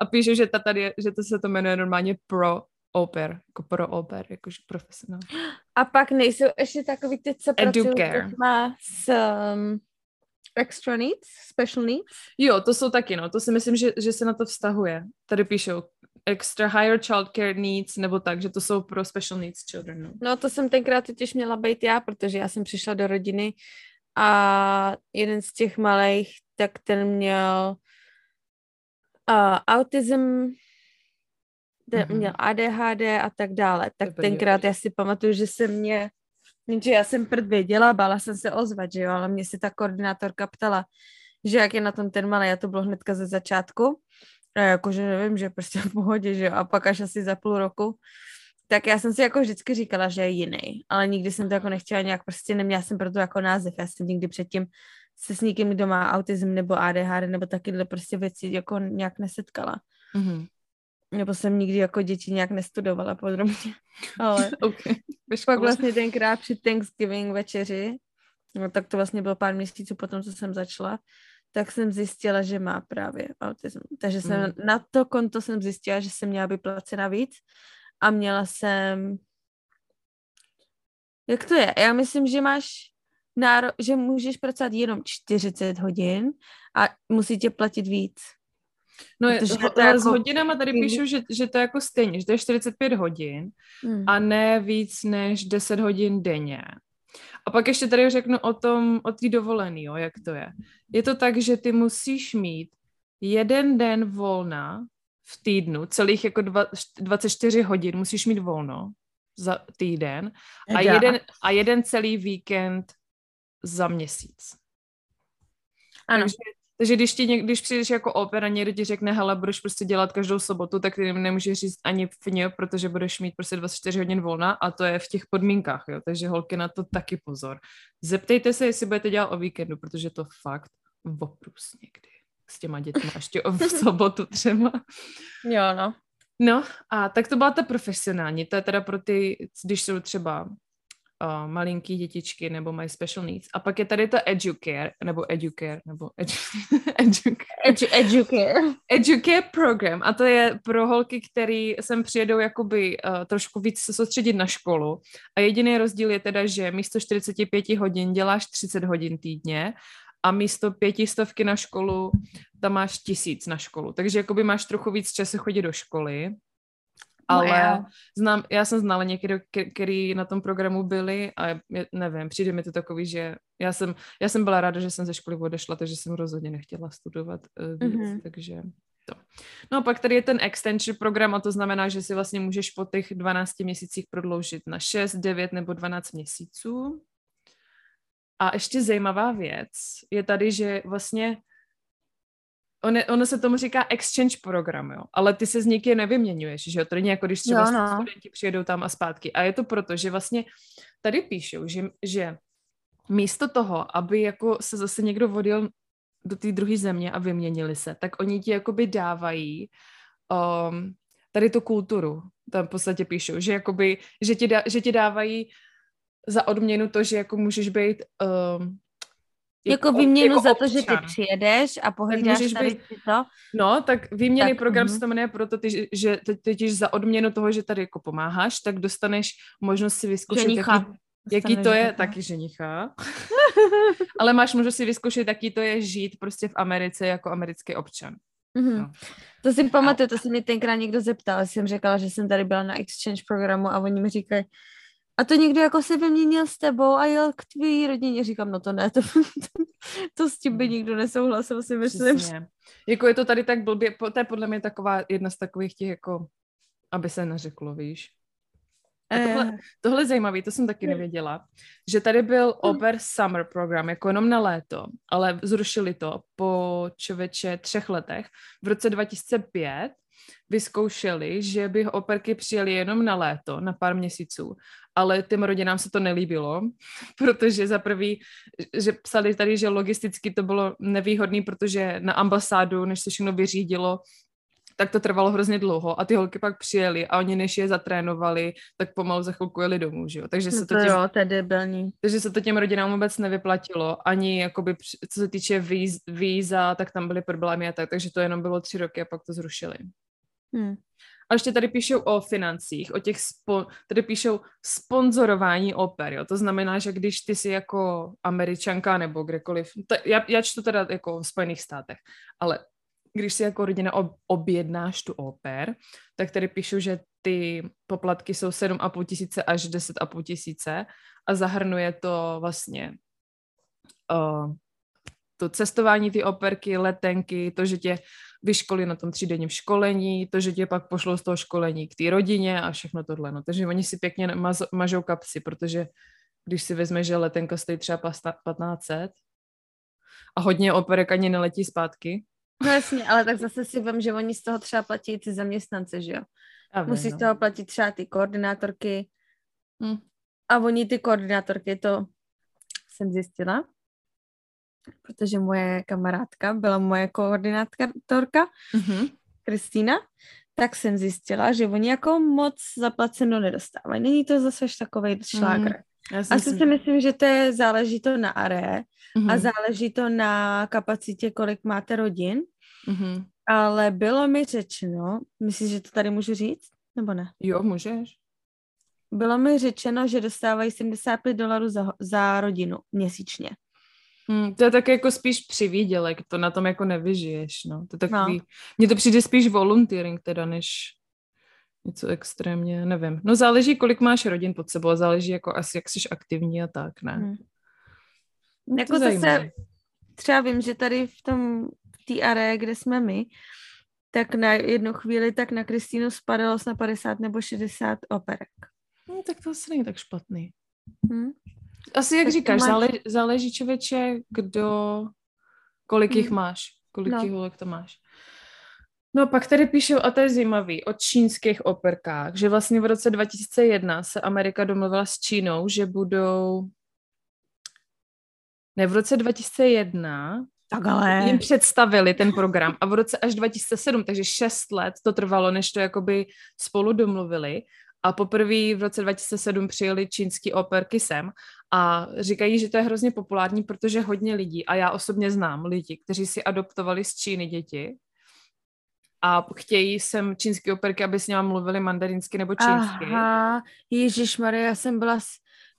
[0.00, 2.62] A píšu, že, ta tady, že to se to jmenuje normálně pro
[2.96, 5.20] oper, jako pro oper, jakože profesionál.
[5.74, 7.94] A pak nejsou ještě takový ty, co pracují
[8.80, 9.80] s um,
[10.56, 12.04] extra needs, special needs?
[12.38, 15.04] Jo, to jsou taky, no, to si myslím, že, že se na to vztahuje.
[15.26, 15.82] Tady píšou
[16.26, 20.02] extra higher child care needs, nebo tak, že to jsou pro special needs children.
[20.02, 23.54] No, no to jsem tenkrát totiž měla být já, protože já jsem přišla do rodiny
[24.16, 27.76] a jeden z těch malých, tak ten měl
[29.30, 30.46] uh, autism,
[31.90, 32.16] ten mm-hmm.
[32.16, 33.90] měl ADHD a tak dále.
[33.96, 36.10] Tak Dobrý, tenkrát já si pamatuju, že se mě,
[36.82, 39.70] že já jsem prd věděla, bála jsem se ozvat, že jo, ale mě si ta
[39.70, 40.84] koordinátorka ptala,
[41.44, 44.00] že jak je na tom ten malý, já to bylo hnedka ze začátku,
[44.56, 47.58] a jakože nevím, že prostě v pohodě, že jo, a pak až asi za půl
[47.58, 47.98] roku,
[48.68, 51.68] tak já jsem si jako vždycky říkala, že je jiný, ale nikdy jsem to jako
[51.68, 54.66] nechtěla nějak, prostě neměla jsem proto jako název, já jsem nikdy předtím
[55.18, 59.76] se s někým, kdo má autism nebo ADHD nebo takyhle prostě věci jako nějak nesetkala.
[60.14, 60.46] Mm-hmm.
[61.14, 63.74] Nebo jsem nikdy jako děti nějak nestudovala podrobně.
[64.20, 64.94] Ale okay.
[65.46, 67.96] pak vlastně tenkrát při Thanksgiving večeři,
[68.54, 70.98] no tak to vlastně bylo pár měsíců potom, co jsem začala,
[71.52, 73.80] tak jsem zjistila, že má právě autism.
[74.00, 74.66] Takže jsem mm.
[74.66, 77.30] na to konto jsem zjistila, že jsem měla být placena víc
[78.00, 79.16] a měla jsem...
[81.28, 81.74] Jak to je?
[81.78, 82.66] Já myslím, že máš
[83.36, 83.68] náro...
[83.78, 86.32] že můžeš pracovat jenom 40 hodin
[86.76, 88.20] a musí tě platit víc.
[89.20, 89.40] No je,
[89.74, 89.98] to jako...
[89.98, 93.50] s hodinama tady píšu, že, že to je jako stejně, že to je 45 hodin
[93.82, 94.04] hmm.
[94.06, 96.62] a ne víc než 10 hodin denně.
[97.46, 100.52] A pak ještě tady řeknu o tom, o té dovolený, jo, jak to je.
[100.92, 102.70] Je to tak, že ty musíš mít
[103.20, 104.86] jeden den volna
[105.28, 106.66] v týdnu, celých jako dva,
[106.98, 108.92] 24 hodin musíš mít volno
[109.36, 110.32] za týden
[110.76, 112.92] a jeden, a jeden celý víkend
[113.62, 114.50] za měsíc.
[116.08, 116.22] Ano.
[116.22, 116.36] Takže
[116.78, 120.12] takže když, ti něk, když přijdeš jako opera, někdo ti řekne, hele, budeš prostě dělat
[120.12, 124.50] každou sobotu, tak ty nemůžeš říct ani fně, protože budeš mít prostě 24 hodin volna
[124.52, 126.00] a to je v těch podmínkách, jo.
[126.04, 127.58] Takže holky na to taky pozor.
[128.02, 130.70] Zeptejte se, jestli budete dělat o víkendu, protože to fakt
[131.20, 132.08] oprus někdy
[132.50, 134.72] s těma dětmi, ještě o v sobotu třeba.
[135.44, 135.94] Jo, no.
[136.40, 140.48] No a tak to byla ta profesionální, to je teda pro ty, když jsou třeba
[141.24, 143.48] uh, malinký dětičky nebo mají special needs.
[143.54, 146.32] A pak je tady to educare, nebo educare, nebo edu,
[146.98, 147.36] educare.
[147.66, 148.60] Edu, educare.
[148.92, 150.00] Educare program.
[150.04, 154.46] A to je pro holky, které sem přijedou jakoby uh, trošku víc se soustředit na
[154.46, 155.00] školu.
[155.36, 159.74] A jediný rozdíl je teda, že místo 45 hodin děláš 30 hodin týdně
[160.22, 162.10] a místo pětistovky na školu,
[162.60, 163.92] tam máš tisíc na školu.
[163.92, 166.34] Takže jakoby máš trochu víc času chodit do školy
[167.30, 167.84] No ale já.
[168.18, 169.40] Znám, já jsem znala někdy,
[169.74, 171.60] který na tom programu byli a
[171.92, 175.14] nevím, přijde mi to takový, že já jsem, já jsem byla ráda, že jsem ze
[175.14, 178.20] školy odešla, takže jsem rozhodně nechtěla studovat uh, víc, mm-hmm.
[178.22, 178.62] takže
[179.04, 179.14] to.
[179.72, 182.70] No a pak tady je ten extension program a to znamená, že si vlastně můžeš
[182.70, 187.02] po těch 12 měsících prodloužit na 6, 9 nebo 12 měsíců.
[188.38, 189.70] A ještě zajímavá věc
[190.10, 191.36] je tady, že vlastně
[192.84, 196.80] ono, ono se tomu říká exchange program, jo, ale ty se s někým nevyměňuješ, že
[196.80, 197.88] jo, to není jako když třeba jo, no.
[197.88, 199.32] studenti přijedou tam a zpátky.
[199.32, 200.44] A je to proto, že vlastně
[201.02, 202.38] tady píšou, že, že
[203.08, 205.68] místo toho, aby jako se zase někdo vodil
[206.24, 209.70] do té druhé země a vyměnili se, tak oni ti jakoby dávají
[210.70, 210.94] um,
[211.32, 215.50] tady tu kulturu, tam v podstatě píšou, že jakoby, že ti, dá, že ti dávají
[216.28, 218.02] za odměnu to, že jako můžeš být
[218.58, 218.78] um,
[219.66, 223.24] jako výměnu jako za to, že ty přijedeš a pohlídáš tady být, to.
[223.54, 224.94] No, tak výměný tak, program uh-huh.
[224.94, 228.78] se to jmenuje proto, ty, že totiž za odměnu toho, že tady jako pomáháš, tak
[228.78, 230.86] dostaneš možnost si vyzkoušet, jaký,
[231.32, 232.94] jaký to je, taky ženicha,
[234.20, 238.14] ale máš možnost si vyzkoušet, jaký to je žít prostě v Americe jako americký občan.
[238.58, 238.78] Mm-hmm.
[238.78, 238.92] No.
[239.42, 242.62] To si pamatuju, to se mě tenkrát někdo zeptal, jsem říkala, že jsem tady byla
[242.62, 244.44] na exchange programu a oni mi říkají,
[245.18, 248.24] a to někdo jako se vyměnil s tebou a jel k tvý rodině.
[248.24, 249.00] Říkám, no to ne, to,
[250.14, 252.16] to s tím by nikdo nesouhlasil, si myslím.
[252.16, 252.46] Přesně.
[252.88, 255.88] Jako je to tady tak blbě, to je podle mě taková jedna z takových těch
[255.88, 256.26] jako,
[256.92, 258.10] aby se neřeklo, víš.
[259.10, 259.58] A tohle, eh.
[259.80, 261.44] tohle je zajímavé, to jsem taky nevěděla,
[261.90, 267.56] že tady byl Oper Summer program, jako jenom na léto, ale zrušili to po čověče
[267.56, 268.26] třech letech.
[268.62, 269.92] V roce 2005
[270.50, 274.56] vyzkoušeli, že by operky přijeli jenom na léto, na pár měsíců,
[274.96, 276.62] ale těm rodinám se to nelíbilo,
[277.18, 278.20] protože za prvý,
[278.76, 284.00] že psali tady, že logisticky to bylo nevýhodné, protože na ambasádu, než se všechno vyřídilo,
[284.76, 288.52] tak to trvalo hrozně dlouho a ty holky pak přijeli a oni než je zatrénovali,
[288.76, 290.28] tak pomalu za chvilku jeli domů, že jo.
[290.28, 291.18] Takže se no to, to těm, jo, to
[292.00, 294.76] Takže se to těm rodinám vůbec nevyplatilo, ani jakoby,
[295.10, 298.60] co se týče víz, víza, tak tam byly problémy a tak, takže to jenom bylo
[298.60, 299.76] tři roky a pak to zrušili.
[300.54, 300.74] Hmm.
[301.30, 306.24] A ještě tady píšou o financích, o těch, spo, tady píšou sponzorování oper, jo.
[306.24, 310.86] To znamená, že když ty jsi jako američanka nebo kdekoliv, to, já, já čtu teda
[310.90, 311.98] jako v Spojených státech,
[312.40, 312.58] ale
[313.12, 313.92] když si jako rodina
[314.26, 315.74] objednáš tu oper,
[316.16, 320.86] tak tady píšu, že ty poplatky jsou 7,5 tisíce až 10,5 tisíce
[321.28, 322.94] a zahrnuje to vlastně
[324.12, 324.54] uh,
[325.36, 327.98] to cestování ty operky, letenky, to, že tě
[328.46, 332.10] vyškolí na tom třídenním školení, to, že tě pak pošlou z toho školení k té
[332.10, 333.32] rodině a všechno tohle.
[333.32, 333.42] No.
[333.42, 335.88] Takže oni si pěkně maz, mažou kapsy, protože
[336.44, 339.10] když si vezme, že letenka stojí třeba 1500
[340.36, 342.24] a hodně operek ani neletí zpátky,
[342.62, 346.00] No jasně, ale tak zase si vím, že oni z toho třeba platí ty zaměstnance,
[346.00, 346.22] že jo?
[346.76, 347.16] Vím, Musí no.
[347.16, 349.08] z toho platit třeba ty koordinátorky.
[349.84, 349.96] Hm.
[350.48, 352.06] A oni ty koordinátorky, to
[352.88, 353.64] jsem zjistila,
[355.02, 359.10] protože moje kamarádka byla moje koordinátorka, mm-hmm.
[359.44, 359.94] Kristýna,
[360.54, 364.02] tak jsem zjistila, že oni jako moc zaplaceno nedostávají.
[364.02, 365.68] Není to zase takový šlágr.
[365.68, 365.82] Mm.
[366.12, 368.82] Já si Asi myslím, si myslím, že to je, záleží to na are
[369.16, 369.30] mm-hmm.
[369.30, 369.38] a mhm.
[369.38, 372.42] záleží to na kapacitě, kolik máte rodin.
[372.88, 373.24] Mm-hmm.
[373.48, 377.30] Ale bylo mi řečeno, myslíš, že to tady můžu říct, nebo ne?
[377.40, 378.16] Jo, můžeš.
[379.12, 383.50] Bylo mi řečeno, že dostávají 75 dolarů za, za rodinu měsíčně.
[384.28, 387.86] Hmm, to je tak jako spíš přivídělek, to na tom jako nevyžiješ, no.
[387.90, 388.44] To takový, no.
[388.78, 390.66] mně to přijde spíš volunteering teda, než
[391.84, 393.20] něco extrémně, nevím.
[393.24, 397.02] No záleží, kolik máš rodin pod sebou, záleží jako asi, jak jsi aktivní a tak,
[397.02, 397.12] ne?
[397.12, 397.34] Hmm.
[398.66, 399.50] No, jako zase,
[400.14, 401.68] třeba vím, že tady v tom,
[402.00, 403.26] v té are, kde jsme my,
[404.10, 408.48] tak na jednu chvíli tak na Kristýnu spadalo na 50 nebo 60 operek.
[409.08, 410.50] No, tak to asi není tak špatný.
[411.10, 411.30] Hmm?
[411.96, 412.68] Asi jak tak říkáš, máš...
[412.68, 415.04] zále, záleží člověče, kdo,
[415.86, 416.18] kolik hmm.
[416.18, 417.28] jich máš, kolik no.
[417.28, 417.94] holek to máš.
[419.14, 423.10] No pak tady píšou, a to je zajímavý, o čínských operkách, že vlastně v roce
[423.10, 426.68] 2001 se Amerika domluvila s Čínou, že budou
[428.76, 431.24] ne, v roce 2001 tak ale...
[431.26, 435.72] jim představili ten program a v roce až 2007, takže šest let to trvalo, než
[435.72, 436.26] to jakoby
[436.60, 437.62] spolu domluvili
[438.02, 441.30] a poprvé v roce 2007 přijeli čínský operky sem
[441.72, 445.96] a říkají, že to je hrozně populární, protože hodně lidí, a já osobně znám lidi,
[445.96, 447.96] kteří si adoptovali z Číny děti
[449.22, 453.04] a chtějí sem čínský operky, aby s nimi mluvili mandarinsky nebo čínsky.
[453.04, 455.28] Aha, Ježíš Maria, já jsem byla s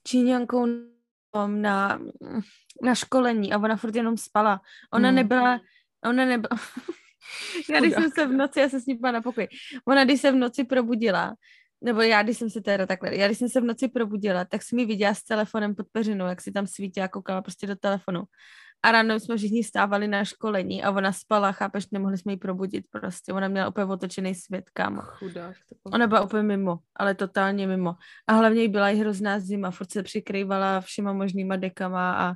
[0.03, 0.67] Číňankou
[1.47, 1.99] na,
[2.83, 4.61] na školení a ona furt jenom spala.
[4.93, 5.15] Ona hmm.
[5.15, 5.59] nebyla,
[6.05, 6.59] ona nebyla,
[7.69, 9.47] já když jsem se v noci, já se s ní na pokoj,
[9.85, 11.35] ona když se v noci probudila,
[11.81, 14.63] nebo já, když jsem se teda takhle, já když jsem se v noci probudila, tak
[14.63, 18.23] jsem mi viděla s telefonem pod peřinou, jak si tam svítila, koukala prostě do telefonu.
[18.83, 22.85] A ráno jsme všichni stávali na školení a ona spala, chápeš, nemohli jsme ji probudit
[22.89, 23.33] prostě.
[23.33, 25.01] Ona měla úplně otočený svět, kámo.
[25.01, 25.55] Chudák.
[25.83, 27.95] Ona byla úplně mimo, ale totálně mimo.
[28.27, 32.33] A hlavně byla i hrozná zima, furt se přikrývala všema možnýma dekama a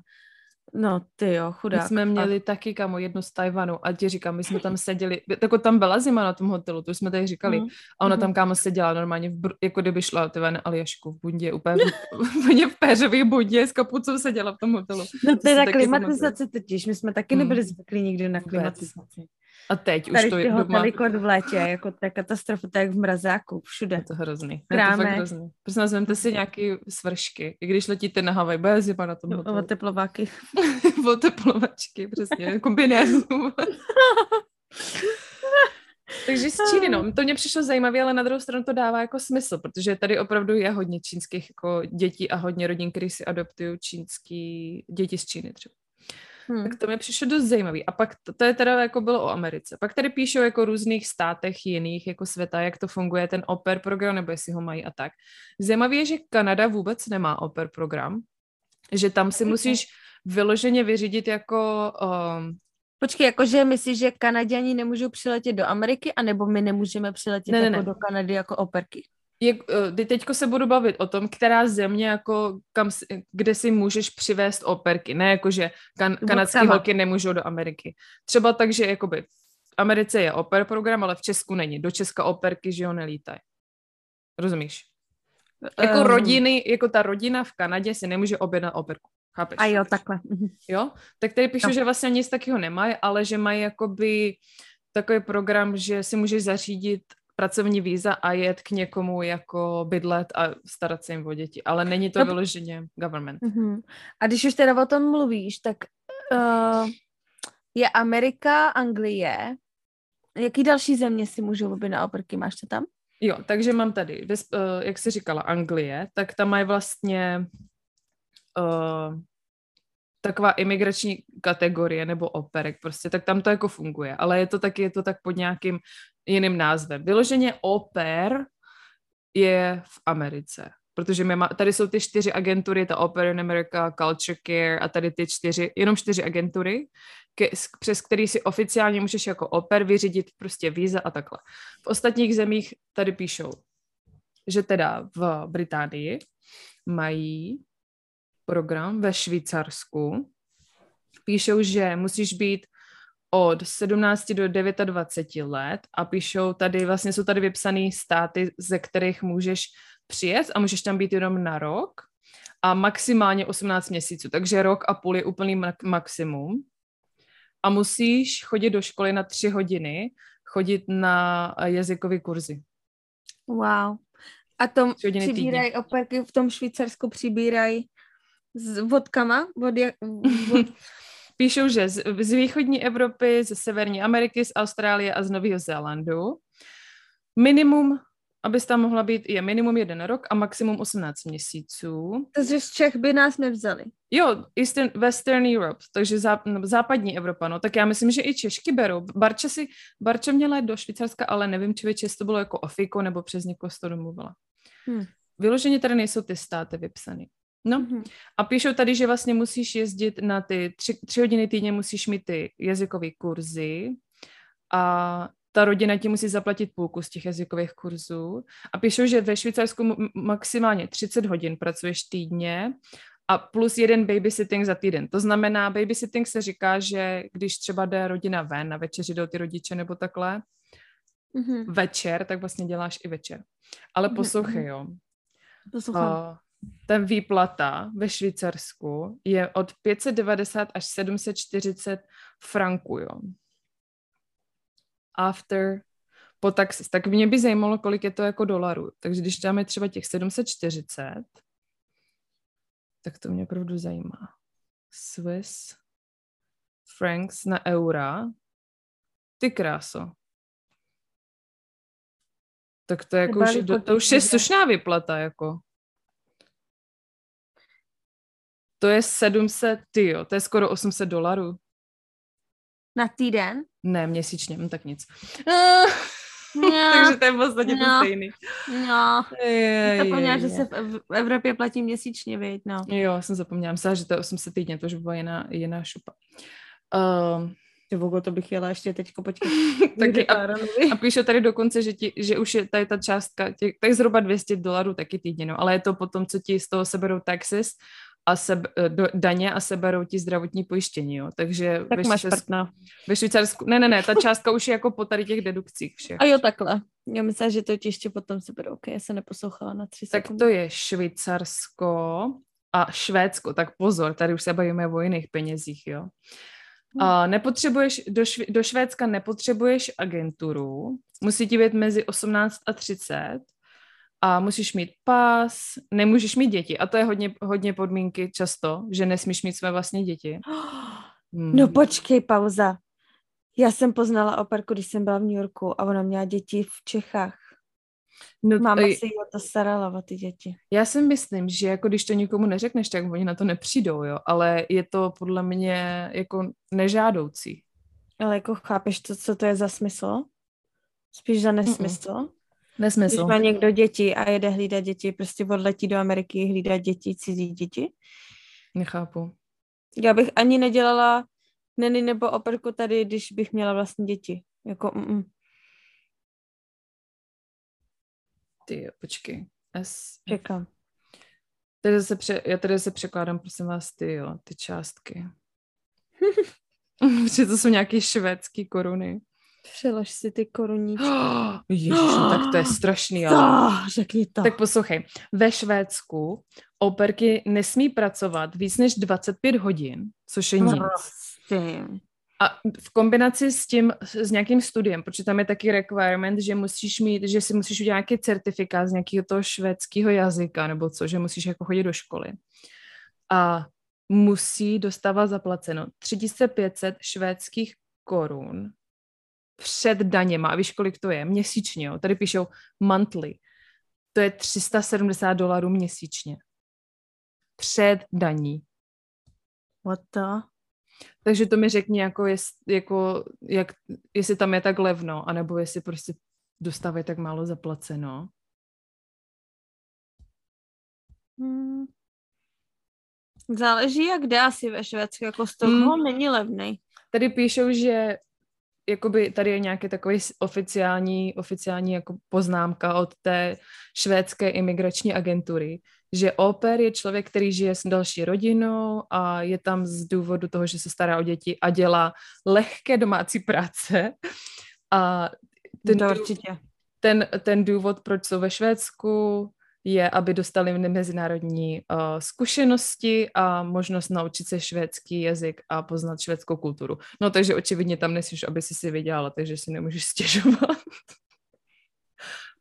[0.74, 1.82] No, ty jo, chudák.
[1.82, 2.40] My jsme měli a...
[2.40, 6.00] taky, kamo, jednu z Tajvanu a ti říkám, my jsme tam seděli, jako tam byla
[6.00, 7.68] zima na tom hotelu, to jsme tady říkali, mm.
[8.00, 8.20] a ona mm.
[8.20, 11.84] tam, kámo, seděla normálně, v, jako kdyby šla, ty na Aljašku v bundě, úplně,
[12.40, 15.04] úplně v péřový bundě s kapucou seděla v tom hotelu.
[15.26, 17.40] No teda klimatizace totiž, my jsme taky mm.
[17.40, 19.22] nebyli zvyklí nikdy na klimatizaci.
[19.72, 20.80] A teď Tady už to je doma.
[20.80, 23.96] Tady v létě, jako to je katastrofa, to je jak v mrazáku, všude.
[23.96, 24.64] Je to hrozný.
[24.72, 25.50] Je to fakt hrozný.
[25.64, 29.34] Prosím vás, vemte si nějaký svršky, i když letíte na Havaj, bude zima na tom
[29.34, 29.62] hotelu.
[29.62, 30.30] teplováky.
[31.12, 33.24] o teplovačky, přesně, kombinézu.
[36.26, 39.20] Takže z Číny, no, to mě přišlo zajímavé, ale na druhou stranu to dává jako
[39.20, 43.80] smysl, protože tady opravdu je hodně čínských jako dětí a hodně rodin, které si adoptují
[43.80, 45.81] čínský děti z Číny třeba.
[46.48, 46.64] Hmm.
[46.64, 47.86] Tak to mi přišlo dost zajímavý.
[47.86, 49.78] A pak to, to je teda jako bylo o Americe.
[49.80, 54.16] Pak tady píšou jako různých státech jiných jako světa, jak to funguje ten oper program,
[54.16, 55.12] nebo jestli ho mají a tak.
[55.60, 58.22] Zajímavé je, že Kanada vůbec nemá oper program,
[58.92, 59.88] že tam si musíš
[60.26, 61.92] vyloženě vyřídit jako...
[62.38, 62.58] Um,
[63.00, 67.72] Počkej, jakože myslíš, že Kanaděni nemůžou přiletět do Ameriky, anebo my nemůžeme přiletět ne, jako
[67.72, 67.84] ne, ne.
[67.84, 69.04] do Kanady jako operky?
[69.42, 69.58] Jak,
[70.02, 72.90] eh, teďko se budu bavit o tom, která země, jako kam,
[73.32, 77.96] kde si můžeš přivést operky, ne jako, že kan, kanadské holky nemůžou do Ameriky.
[78.26, 81.80] Třeba tak, že jakoby v Americe je oper program, ale v Česku není.
[81.80, 83.40] Do Česka operky, že jo, nelítají.
[84.40, 84.82] Rozumíš?
[85.82, 89.10] Jako um, rodiny, jako ta rodina v Kanadě si nemůže objednat operku.
[89.36, 89.56] Chápeš?
[89.60, 90.20] A jo, takhle.
[90.24, 90.48] Mhm.
[90.70, 90.92] Jo?
[91.20, 91.74] Tak tady píšu, no.
[91.74, 94.36] že vlastně nic takového nemají, ale že mají jakoby
[94.92, 97.04] takový program, že si můžeš zařídit
[97.42, 101.64] pracovní víza a jet k někomu jako bydlet a starat se jim o děti.
[101.64, 102.26] Ale není to no.
[102.26, 103.42] vyloženě government.
[103.42, 103.82] Uh-huh.
[104.20, 105.78] A když už teda o tom mluvíš, tak
[106.32, 106.90] uh,
[107.76, 109.58] je Amerika, Anglie.
[110.38, 112.38] Jaký další země si můžou na oprky?
[112.38, 112.86] Máš to tam?
[113.22, 117.48] Jo, takže mám tady, uh, jak jsi říkala, Anglie, tak tam mají vlastně
[118.60, 119.18] uh,
[120.22, 124.82] taková imigrační kategorie nebo operek prostě, tak tam to jako funguje, ale je to taky,
[124.82, 125.80] je to tak pod nějakým
[126.26, 127.06] jiným názvem.
[127.06, 128.46] Vyloženě oper
[129.34, 133.92] je v Americe, protože my má, tady jsou ty čtyři agentury, ta Opera in America,
[133.92, 136.88] Culture Care a tady ty čtyři, jenom čtyři agentury,
[137.36, 141.40] ke, přes který si oficiálně můžeš jako oper vyřídit prostě víza a takhle.
[141.84, 143.52] V ostatních zemích tady píšou,
[144.48, 146.20] že teda v Británii
[146.86, 147.64] mají
[148.52, 150.28] program ve Švýcarsku.
[151.26, 152.68] Píšou, že musíš být
[153.32, 159.24] od 17 do 29 let a píšou tady, vlastně jsou tady vypsané státy, ze kterých
[159.24, 159.66] můžeš
[160.08, 162.02] přijet a můžeš tam být jenom na rok
[162.62, 166.64] a maximálně 18 měsíců, takže rok a půl je úplný maximum.
[167.64, 170.12] A musíš chodit do školy na tři hodiny,
[170.46, 172.62] chodit na jazykové kurzy.
[173.48, 173.98] Wow.
[174.60, 177.88] A tom přibírají operky v tom Švýcarsku přibírají
[178.56, 179.48] s vodkama?
[179.58, 179.76] Vod,
[180.48, 180.66] vod...
[181.38, 186.38] Píšou, že z, z východní Evropy, ze Severní Ameriky, z Austrálie a z Nového Zélandu.
[187.40, 188.00] Minimum,
[188.44, 192.26] abys tam mohla být, je minimum jeden rok a maximum 18 měsíců.
[192.36, 193.86] Takže z Čech by nás nevzali.
[194.12, 198.34] Jo, Eastern, Western Europe, takže záp, no, západní Evropa, no, tak já myslím, že i
[198.34, 199.02] Češky berou.
[199.16, 199.68] Barča si,
[200.02, 203.70] Barča měla do Švýcarska, ale nevím, či většině to bylo jako ofiko, nebo přes někoho
[203.82, 204.36] to domluvila.
[204.88, 205.06] Hmm.
[205.40, 207.26] Vyloženě tady nejsou ty státy vypsané.
[207.66, 208.04] No mm-hmm.
[208.38, 212.26] a píšou tady, že vlastně musíš jezdit na ty tři, tři hodiny týdně, musíš mít
[212.26, 213.90] ty jazykové kurzy
[214.74, 218.44] a ta rodina ti musí zaplatit půlku z těch jazykových kurzů.
[218.74, 222.74] A píšou, že ve Švýcarsku maximálně 30 hodin pracuješ týdně
[223.28, 225.08] a plus jeden babysitting za týden.
[225.08, 229.38] To znamená, babysitting se říká, že když třeba jde rodina ven, na večeři jdou ty
[229.38, 230.42] rodiče nebo takhle,
[231.36, 231.66] mm-hmm.
[231.68, 233.44] večer, tak vlastně děláš i večer.
[233.96, 234.68] Ale mhm, poslouchej, mhm.
[234.68, 234.88] jo.
[235.72, 236.30] Poslouchám.
[236.32, 236.38] Uh,
[236.86, 242.08] ten výplata ve Švýcarsku je od 590 až 740
[242.44, 243.22] franků, jo.
[245.16, 245.82] After
[246.40, 246.90] po taxis.
[246.90, 248.92] Tak mě by zajímalo, kolik je to jako dolarů.
[249.00, 251.24] Takže když dáme třeba těch 740,
[253.02, 254.36] tak to mě opravdu zajímá.
[254.92, 255.76] Swiss
[256.98, 258.26] francs na eura.
[259.38, 260.12] Ty kráso.
[262.86, 265.60] Tak to, jako už, to, to už je slušná vyplata, jako.
[268.82, 271.56] To je 700, ty jo, to je skoro 800 dolarů.
[272.96, 273.64] Na týden?
[273.84, 275.06] Ne, měsíčně, no tak nic.
[275.48, 275.86] No.
[276.94, 277.86] Takže to je v podstatě no.
[277.86, 278.30] to stejný.
[278.88, 280.70] No, je, zapomněla, je, že se
[281.10, 282.86] v Evropě platí měsíčně, viď, no.
[282.88, 286.14] Jo, jsem zapomněla, myslím, že to je 800 týdně, to už byla jiná, jiná šupa.
[287.38, 287.56] Um,
[287.98, 289.50] Vogo, to bych jela ještě teďko, počkat.
[290.00, 290.54] taky a,
[290.92, 294.20] a píše tady dokonce, že, ti, že už je tady ta částka, těch, tak zhruba
[294.20, 297.70] 200 dolarů taky týdně, no, ale je to potom, co ti z toho seberou taxes
[298.32, 301.30] a se, eh, do, daně a seberou ti zdravotní pojištění, jo.
[301.36, 302.54] Takže tak ve, máš Švýcarsku,
[303.08, 306.18] ve Švýcarsku, ne, ne, ne, ta částka už je jako po tady těch dedukcích všech.
[306.20, 306.82] A jo, takhle.
[307.16, 310.28] Já myslím, že to ti ještě potom seberou, ok, já se neposlouchala na tři Tak
[310.40, 312.26] to je Švýcarsko
[312.74, 316.08] a Švédsko, tak pozor, tady už se bavíme o jiných penězích, jo.
[317.00, 317.32] A hm.
[317.32, 323.40] nepotřebuješ, do, šv, do Švédska nepotřebuješ agenturu, musí ti být mezi 18 a 30
[324.22, 325.58] a musíš mít pás,
[325.94, 330.04] nemůžeš mít děti a to je hodně, hodně podmínky často, že nesmíš mít své vlastní
[330.04, 330.40] děti.
[331.34, 331.56] Hmm.
[331.56, 332.78] No počkej, pauza.
[333.58, 336.84] Já jsem poznala operku, když jsem byla v New Yorku a ona měla děti v
[336.86, 337.36] Čechách.
[338.44, 340.56] No, Máma si o to starala o ty děti.
[340.72, 344.18] Já si myslím, že jako když to nikomu neřekneš, tak oni na to nepřijdou, jo,
[344.26, 347.64] ale je to podle mě jako nežádoucí.
[348.20, 350.24] Ale jako chápeš to, co to je za smysl?
[351.12, 352.12] Spíš za nesmysl?
[352.12, 352.30] Mm-mm.
[352.80, 353.16] Nesmysl.
[353.16, 357.52] Když má někdo děti a jede hlídat děti, prostě odletí do Ameriky hlídat děti, cizí
[357.52, 357.92] děti.
[358.76, 359.36] Nechápu.
[360.04, 361.28] Já bych ani nedělala
[361.78, 364.44] neny nebo operku tady, když bych měla vlastní děti.
[364.66, 365.24] Jako, mm, mm.
[368.66, 369.46] Ty, počkej.
[369.74, 370.20] S.
[370.30, 370.68] Čekám.
[371.82, 375.26] Tady se pře- já tady se překládám, prosím vás, ty jo, ty částky.
[377.00, 379.22] Protože to jsou nějaké švédské koruny.
[379.62, 381.06] Přelož si ty koruníčky.
[381.52, 383.28] Oh, Ježiš, no tak to je strašný.
[383.28, 383.68] Ale...
[383.68, 384.42] Oh, řekni to.
[384.44, 386.44] Tak poslouchej, ve Švédsku
[386.80, 390.74] operky nesmí pracovat víc než 25 hodin, což je nic.
[391.48, 392.00] Prosím.
[392.42, 397.00] A v kombinaci s tím, s nějakým studiem, protože tam je taky requirement, že musíš
[397.00, 401.20] mít, že si musíš udělat nějaký certifikát z nějakého toho švédského jazyka, nebo co, že
[401.20, 402.32] musíš jako chodit do školy.
[403.32, 403.66] A
[404.10, 408.72] musí dostávat zaplaceno 3500 švédských korun
[409.64, 410.50] před daněma.
[410.50, 411.26] A víš, kolik to je?
[411.26, 412.00] Měsíčně, jo?
[412.00, 412.48] Tady píšou
[412.80, 413.40] monthly.
[414.14, 416.38] To je 370 dolarů měsíčně.
[417.56, 418.62] Před daní.
[419.86, 420.46] What the?
[421.24, 423.74] Takže to mi řekni, jako, jest, jako jak,
[424.14, 426.14] jestli tam je tak levno, anebo jestli prostě
[426.62, 428.30] dostávají tak málo zaplaceno.
[431.40, 431.86] Hmm.
[433.50, 436.04] Záleží, jak kde asi ve Švédsku, jako Stockholm hmm.
[436.04, 436.80] není levný.
[437.10, 438.18] Tady píšou, že
[438.92, 443.58] jakoby tady je nějaký takový oficiální, oficiální jako poznámka od té
[443.98, 445.80] švédské imigrační agentury,
[446.14, 450.68] že oper je člověk, který žije s další rodinou a je tam z důvodu toho,
[450.68, 452.14] že se stará o děti a dělá
[452.46, 454.14] lehké domácí práce.
[454.92, 455.30] A
[455.88, 456.58] ten, to určitě.
[457.00, 459.50] Ten, ten důvod, proč jsou ve Švédsku,
[459.84, 466.58] je, aby dostali mezinárodní uh, zkušenosti a možnost naučit se švédský jazyk a poznat švédskou
[466.58, 466.98] kulturu.
[467.22, 470.78] No takže očividně tam nesíš, aby si si vydělala, takže si nemůžeš stěžovat.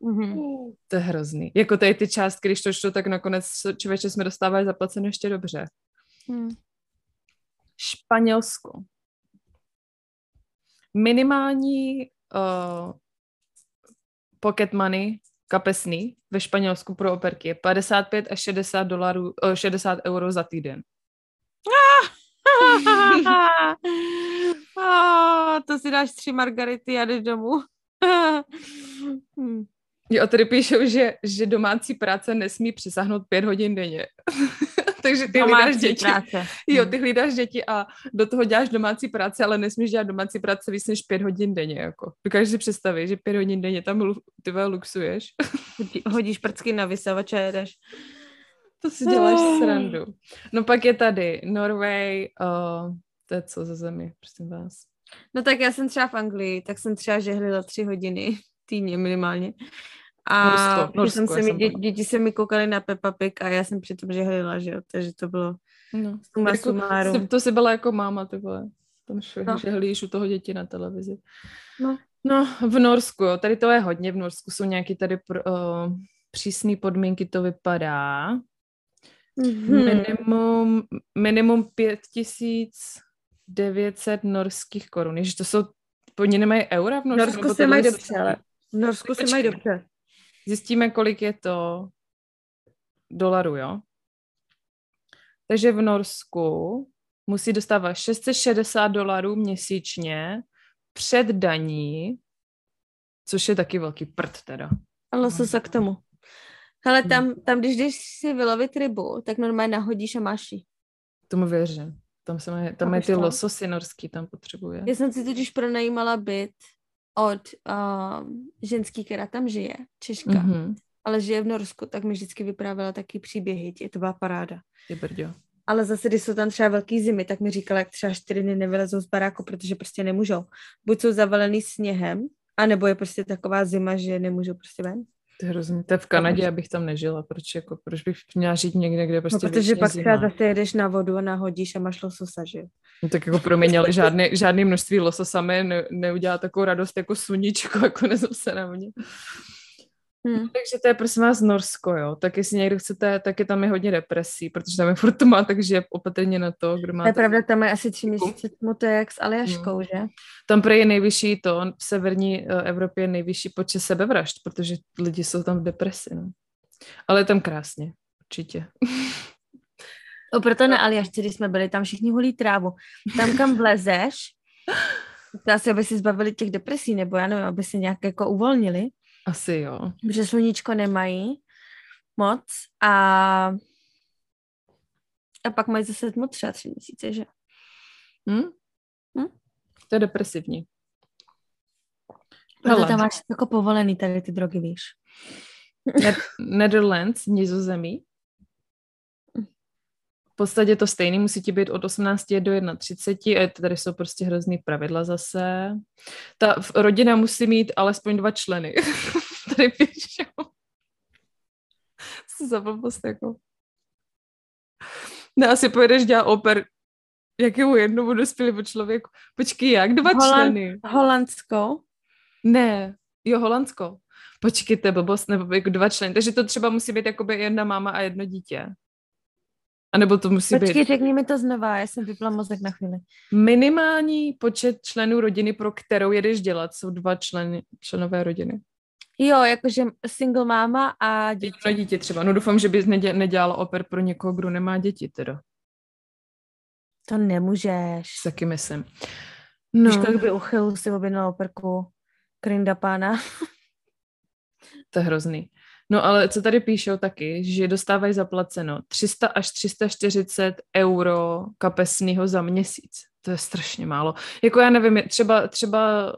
[0.02, 0.72] Mm-hmm.
[0.88, 1.52] To je hrozný.
[1.54, 5.64] Jako tady ty částky, když to šlo, tak nakonec člověče jsme dostávali zaplaceno ještě dobře.
[6.28, 6.48] Mm.
[7.76, 8.82] Španělsko.
[10.94, 12.92] Minimální uh,
[14.40, 15.18] pocket money
[15.50, 20.82] kapesný ve Španělsku pro operky je 55 až 60 dolarů, 60 euro za týden.
[24.76, 27.62] oh, to si dáš tři margarity a jdeš domů.
[30.12, 34.06] Jo, tady píšou, že, že domácí práce nesmí přesáhnout pět hodin denně.
[35.02, 36.04] Takže ty hlídáš děti.
[36.04, 36.46] Práce.
[36.66, 40.70] Jo, ty hlídáš děti a do toho děláš domácí práce, ale nesmíš dělat domácí práce
[40.70, 41.80] víc než pět hodin denně.
[41.80, 42.12] Jako.
[42.24, 45.28] Dokážeš si představit, že pět hodin denně tam ty luxuješ.
[46.06, 47.70] Hodíš prcky na vysavač a jedeš.
[48.82, 49.58] To si děláš oh.
[49.58, 50.06] srandu.
[50.52, 54.74] No pak je tady Norway, uh, to je co za zemi, prosím vás.
[55.34, 59.52] No tak já jsem třeba v Anglii, tak jsem třeba žehlila tři hodiny týdně minimálně.
[60.26, 63.48] A Norsko, Norsko, jsem se mi, dě, děti se mi koukali na Peppa Pig a
[63.48, 65.54] já jsem přitom žehlila, že jo, takže to bylo
[65.92, 66.18] no.
[66.34, 67.26] suma jako, sumárum.
[67.26, 68.68] To si byla jako máma, ty vole.
[69.06, 69.58] Tam no.
[69.58, 71.18] žehlíš u toho děti na televizi.
[71.80, 71.98] No.
[72.24, 75.52] No, v Norsku, jo, tady to je hodně, v Norsku jsou nějaké tady pro, uh,
[76.30, 78.34] přísné podmínky, to vypadá.
[79.38, 79.84] Mm-hmm.
[79.84, 80.82] Minimum,
[81.18, 85.64] minimum 5900 norských korun, Ježiš, to jsou,
[86.18, 87.26] oni nemají eura v Norsku?
[87.26, 88.36] Norsku se mají dobře, ale
[88.72, 89.84] v Norsku se mají dobře.
[90.50, 91.88] Zjistíme, kolik je to
[93.10, 93.80] dolarů, jo?
[95.48, 96.90] Takže v Norsku
[97.26, 100.42] musí dostávat 660 dolarů měsíčně
[100.92, 102.18] před daní,
[103.26, 104.70] což je taky velký prd teda.
[105.12, 105.96] Ale co se k tomu.
[106.86, 110.62] Ale tam, tam když jdeš si vylovit rybu, tak normálně nahodíš a máš ji.
[111.28, 112.00] Tomu věřím.
[112.24, 114.84] Tam, se mají, tam je ty lososy norský, tam potřebuje.
[114.86, 116.54] Já jsem si totiž pronajímala byt
[117.14, 118.28] od uh,
[118.62, 120.74] ženský, která tam žije, Češka, mm-hmm.
[121.04, 124.60] ale žije v Norsku, tak mi vždycky vyprávěla taky příběhy, je to byla paráda.
[124.88, 125.32] Je brďo.
[125.66, 128.56] Ale zase, když jsou tam třeba velký zimy, tak mi říkala, jak třeba čtyři dny
[128.56, 130.44] nevylezou z baráku, protože prostě nemůžou.
[130.86, 135.02] Buď jsou zavalený sněhem, anebo je prostě taková zima, že nemůžou prostě ven.
[135.40, 135.84] To je hrozně.
[135.84, 137.22] To je v Kanadě, abych tam nežila.
[137.22, 140.72] Proč, jako, proč bych měla žít někde, kde prostě no, protože pak třeba zase jedeš
[140.72, 142.62] na vodu a nahodíš a máš lososa, že
[143.02, 146.96] No, tak jako pro mě ale žádný, žádný množství lososa mi ne, neudělá takovou radost
[146.96, 148.88] jako sluníčko, jako nezom se na mě.
[150.28, 150.38] Hmm.
[150.38, 152.16] Takže to je prosím vás Norsko, jo.
[152.16, 155.26] Tak jestli někdo chcete, tak je tam je hodně depresí, protože tam je furt to
[155.26, 157.04] má, takže opatrně na to, kdo má...
[157.04, 159.82] To je pravda, tam je asi tři měsíce tmu, to je jak s Aljaškou, hmm.
[159.82, 160.06] že?
[160.46, 165.24] Tam pro je nejvyšší to, v severní uh, Evropě je nejvyšší počet sebevražd, protože lidi
[165.24, 166.30] jsou tam v depresi, no.
[167.08, 167.92] Ale je tam krásně,
[168.24, 168.66] určitě.
[170.34, 172.70] O, proto na Aljašce, když jsme byli, tam všichni hulí trávu.
[173.16, 174.14] Tam, kam vlezeš,
[175.46, 178.88] to asi, aby si zbavili těch depresí, nebo já nevím, aby se nějak jako uvolnili.
[179.26, 179.92] Asi jo.
[180.06, 181.42] Protože sluníčko nemají
[182.16, 182.44] moc
[182.82, 183.52] a
[185.44, 187.24] a pak mají zase tmu třeba tři měsíce, že?
[188.30, 188.42] Hm?
[189.18, 189.28] Hm?
[189.88, 190.66] To je depresivní.
[192.62, 194.80] Proto tam máš jako povolený tady ty drogy, víš.
[196.40, 198.04] Netherlands, nizozemí.
[200.40, 204.24] V podstatě to stejný, musí ti být od 18 do 31 a tady jsou prostě
[204.24, 205.72] hrozný pravidla zase.
[206.38, 208.74] Ta rodina musí mít alespoň dva členy.
[209.56, 210.50] tady píšou.
[212.38, 213.36] Co za blbost jako.
[215.36, 216.64] Ne, asi pojedeš dělat oper
[217.40, 219.10] jakému jednomu dospělému člověku.
[219.36, 220.80] Počkej, jak dva Holand, členy?
[220.84, 221.80] Holandsko?
[222.44, 223.96] Ne, jo, Holandsko.
[224.40, 226.14] Počkejte, blbost, nebo jako dva členy.
[226.14, 228.66] Takže to třeba musí být jakoby jedna máma a jedno dítě.
[229.92, 230.66] A nebo to musí Počkej, být...
[230.66, 232.98] Počkej, řekni mi to znova, já jsem vypla mozek na chvíli.
[233.32, 238.60] Minimální počet členů rodiny, pro kterou jedeš dělat, jsou dva členy, členové rodiny.
[239.18, 241.58] Jo, jakože single máma a dítě.
[241.66, 242.22] Jedno dítě třeba.
[242.22, 245.40] No doufám, že bys nedě, nedělala oper pro někoho, kdo nemá děti teda.
[247.08, 248.08] To nemůžeš.
[248.24, 248.84] Taky myslím.
[249.72, 249.90] No.
[249.90, 251.86] Víš, jak by uchyl si objednal operku
[252.40, 253.20] Krinda pána.
[254.90, 255.50] to je hrozný.
[255.90, 262.42] No ale co tady píšou taky, že dostávají zaplaceno 300 až 340 euro kapesného za
[262.42, 262.92] měsíc.
[263.22, 264.14] To je strašně málo.
[264.42, 266.12] Jako já nevím, třeba, třeba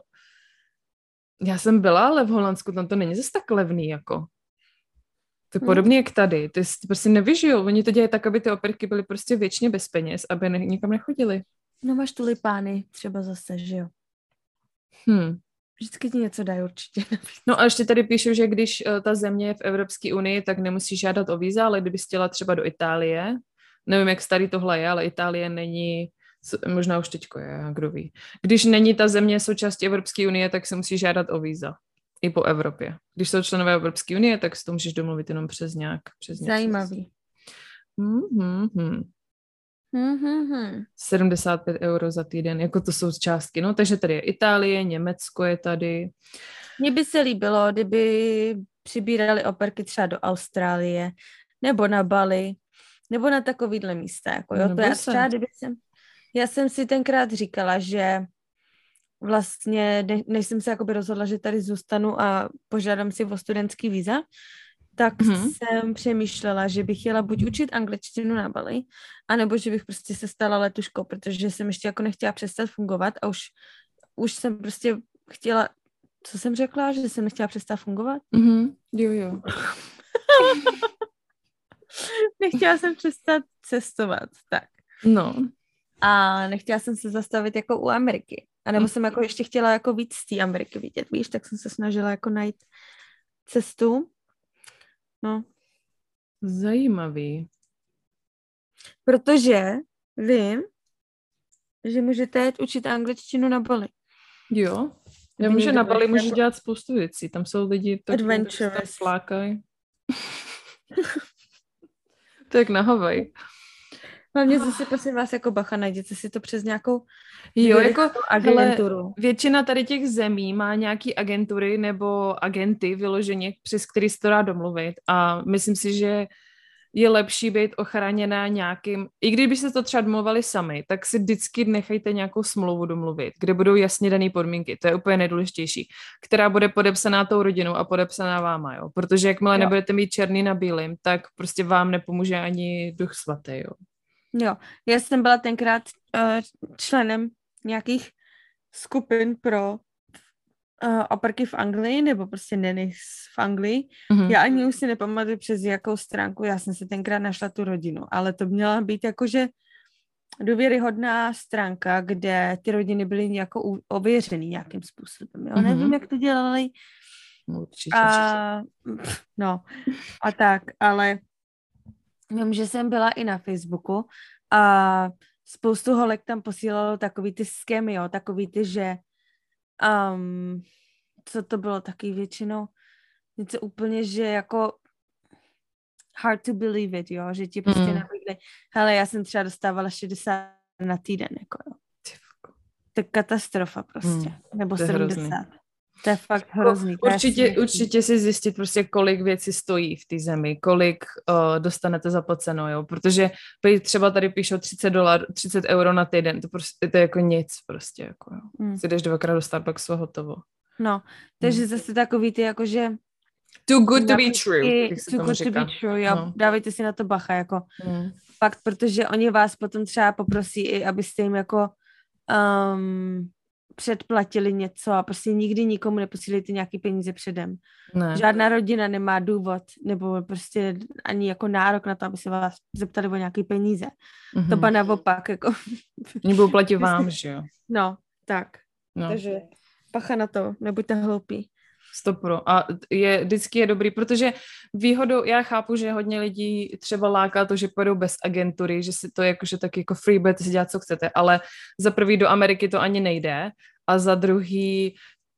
[1.43, 4.15] já jsem byla, ale v Holandsku tam to není zase tak levný, jako.
[5.49, 5.65] To je hmm.
[5.65, 6.49] podobně jak tady.
[6.49, 7.65] Ty prostě nevyžijou.
[7.65, 10.89] Oni to dělají tak, aby ty operky byly prostě věčně bez peněz, aby ne, nikam
[10.89, 11.43] nechodili.
[11.83, 13.87] No máš tulipány třeba zase, že jo?
[15.07, 15.37] Hmm.
[15.81, 17.03] Vždycky ti něco dají určitě.
[17.47, 20.57] No a ještě tady píšu, že když uh, ta země je v Evropské unii, tak
[20.59, 23.37] nemusí žádat o víza, ale kdyby chtěla třeba do Itálie,
[23.85, 26.09] nevím, jak starý tohle je, ale Itálie není,
[26.67, 28.11] možná už teďko je, kdo ví.
[28.41, 31.73] Když není ta země součástí Evropské unie, tak se musí žádat o víza.
[32.21, 32.97] I po Evropě.
[33.15, 36.01] Když jsou členové Evropské unie, tak si to můžeš domluvit jenom přes nějak.
[36.19, 37.11] Přes Zajímavý.
[37.99, 39.03] Mm-hmm.
[39.93, 40.85] Mm-hmm.
[40.97, 43.61] 75 euro za týden, jako to jsou částky.
[43.61, 46.09] No, takže tady je Itálie, Německo je tady.
[46.79, 51.11] Mně by se líbilo, kdyby přibírali operky třeba do Austrálie,
[51.61, 52.53] nebo na Bali,
[53.09, 54.31] nebo na takovýhle místa.
[54.31, 54.75] Jako, jo?
[54.75, 55.73] to já, třeba, kdyby jsem,
[56.35, 58.25] já jsem si tenkrát říkala, že
[59.21, 64.21] vlastně, než jsem se jakoby rozhodla, že tady zůstanu a požádám si o studentský víza,
[64.95, 65.53] tak mm-hmm.
[65.53, 68.81] jsem přemýšlela, že bych chtěla buď učit angličtinu na Bali,
[69.27, 73.27] anebo že bych prostě se stala letuškou, protože jsem ještě jako nechtěla přestat fungovat a
[73.27, 73.39] už,
[74.15, 74.97] už jsem prostě
[75.31, 75.69] chtěla,
[76.23, 78.21] co jsem řekla, že jsem nechtěla přestat fungovat?
[78.35, 78.75] Mm-hmm.
[78.91, 79.41] Jo, jo.
[82.39, 84.63] nechtěla jsem přestat cestovat, tak.
[85.05, 85.35] No.
[86.01, 88.47] A nechtěla jsem se zastavit jako u Ameriky.
[88.65, 88.87] A nebo mm.
[88.87, 92.09] jsem jako ještě chtěla jako víc z té Ameriky vidět, víš, tak jsem se snažila
[92.09, 92.55] jako najít
[93.45, 94.09] cestu,
[95.23, 95.43] No.
[96.41, 97.49] Zajímavý.
[99.05, 99.71] Protože
[100.17, 100.61] vím,
[101.83, 103.87] že můžete jít učit angličtinu na Bali.
[104.51, 104.91] Jo.
[105.39, 107.29] Já vím, že na Bali můžeš dělat spoustu věcí.
[107.29, 108.97] Tam jsou lidi, tak Adventurous.
[108.97, 109.61] flákají.
[112.51, 113.31] to jak na Havaj.
[114.35, 117.01] Hlavně zase prosím vás jako bacha, najděte si to přes nějakou
[117.55, 118.97] jo, jako agenturu.
[118.97, 124.29] Hele, většina tady těch zemí má nějaký agentury nebo agenty vyloženě, přes který se to
[124.29, 126.27] dá domluvit a myslím si, že
[126.95, 131.65] je lepší být ochráněná nějakým, i kdyby se to třeba domluvali sami, tak si vždycky
[131.65, 135.87] nechejte nějakou smlouvu domluvit, kde budou jasně dané podmínky, to je úplně nejdůležitější,
[136.25, 139.59] která bude podepsaná tou rodinou a podepsaná váma, jo, protože jakmile jo.
[139.59, 143.92] nebudete mít černý na bílým, tak prostě vám nepomůže ani duch svatý, jo.
[144.33, 144.55] Jo,
[144.85, 145.83] já jsem byla tenkrát
[146.15, 146.41] uh,
[146.77, 147.29] členem
[147.65, 148.09] nějakých
[148.71, 152.97] skupin pro uh, operky v Anglii, nebo prostě nenis
[153.35, 153.87] v Anglii.
[154.11, 154.29] Mm-hmm.
[154.29, 158.05] Já ani už si nepamatuju přes jakou stránku, já jsem si tenkrát našla tu rodinu,
[158.11, 159.47] ale to měla být jakože
[160.39, 165.47] důvěryhodná stránka, kde ty rodiny byly jako ověřený nějakým způsobem.
[165.47, 165.53] Jo?
[165.53, 165.63] Mm-hmm.
[165.63, 166.69] Nevím, jak to dělali.
[167.47, 167.97] Určitě.
[167.97, 168.61] A,
[169.37, 169.61] no,
[170.21, 171.19] a tak, ale
[172.31, 174.07] Vím, že jsem byla i na Facebooku
[174.51, 175.09] a
[175.45, 178.95] spoustu holek tam posílalo takový ty skemy, jo, takový ty, že
[180.13, 180.61] um,
[181.25, 182.67] co to bylo taky většinou,
[183.37, 184.73] něco úplně, že jako
[186.17, 187.95] hard to believe it, jo, že ti prostě mm.
[187.95, 188.37] nabídli,
[188.73, 190.49] hele, já jsem třeba dostávala 60
[190.79, 191.73] na týden, jako jo.
[192.93, 194.35] To je katastrofa prostě, mm.
[194.53, 194.95] nebo 70.
[194.95, 195.62] Hrozný.
[196.03, 196.97] To je fakt hrozný.
[196.97, 202.69] Určitě, určitě si zjistit prostě, kolik věcí stojí v té zemi, kolik uh, dostanete zaplaceno,
[202.69, 203.31] jo, protože
[203.81, 207.47] třeba tady píšou 30 dolar, 30 euro na týden, to prostě to je jako nic
[207.67, 208.41] prostě, jako jo.
[208.59, 208.77] Hmm.
[208.77, 210.35] Si jdeš dvakrát do Starbucksu a hotovo.
[210.79, 211.01] No,
[211.39, 211.69] takže hmm.
[211.69, 212.89] zase takový ty jakože
[213.65, 214.89] Too good to be true.
[215.09, 215.51] Too good říká.
[215.51, 216.15] to be true, jo.
[216.15, 216.33] No.
[216.35, 218.11] Dávejte si na to bacha, jako hmm.
[218.37, 221.69] fakt, protože oni vás potom třeba poprosí i, abyste jim jako
[222.75, 223.29] um,
[223.75, 227.55] předplatili něco a prostě nikdy nikomu neposílejte nějaký peníze předem.
[227.93, 228.17] Ne.
[228.17, 233.07] Žádná rodina nemá důvod nebo prostě ani jako nárok na to, aby se vás zeptali
[233.07, 233.85] o nějaké peníze.
[234.35, 234.49] Mm-hmm.
[234.49, 235.53] To ba naopak, jako...
[236.25, 237.43] Oni budou platit vám, že jo?
[237.69, 238.47] No, tak.
[238.95, 239.07] No.
[239.07, 239.41] Takže
[239.91, 241.49] pacha na to, nebuďte hloupí.
[241.95, 242.49] Stopro.
[242.49, 244.33] A je, vždycky je dobrý, protože
[244.73, 249.11] výhodou, já chápu, že hodně lidí třeba láká to, že půjdou bez agentury, že si
[249.11, 251.39] to jakože tak jako free, budete si dělat, co chcete, ale
[251.79, 253.51] za prvý do Ameriky to ani nejde
[253.87, 254.95] a za druhý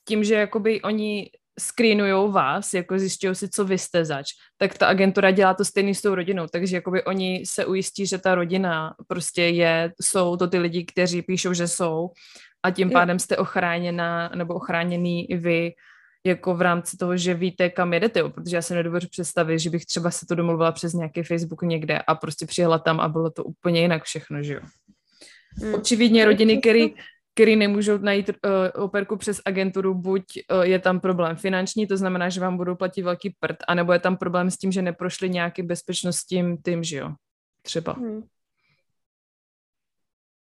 [0.07, 1.29] tím, že jakoby oni
[1.59, 4.27] screenujou vás, jako zjišťují si, co vy jste zač,
[4.57, 8.17] tak ta agentura dělá to stejný s tou rodinou, takže jakoby oni se ujistí, že
[8.17, 12.09] ta rodina prostě je, jsou to ty lidi, kteří píšou, že jsou
[12.63, 15.71] a tím pádem jste ochráněna nebo ochráněný i vy
[16.25, 18.29] jako v rámci toho, že víte, kam jedete, jo?
[18.29, 21.99] protože já se nedovedu představit, že bych třeba se to domluvila přes nějaký Facebook někde
[21.99, 24.59] a prostě přijela tam a bylo to úplně jinak všechno, že jo.
[25.61, 25.73] Hmm.
[25.73, 26.93] Očividně rodiny, který,
[27.33, 32.29] který nemůžou najít uh, operku přes agenturu, buď uh, je tam problém finanční, to znamená,
[32.29, 35.61] že vám budou platit velký prd, anebo je tam problém s tím, že neprošli nějaký
[35.61, 37.13] bezpečnostním tím, že jo,
[37.61, 37.93] třeba.
[37.93, 38.23] Hmm.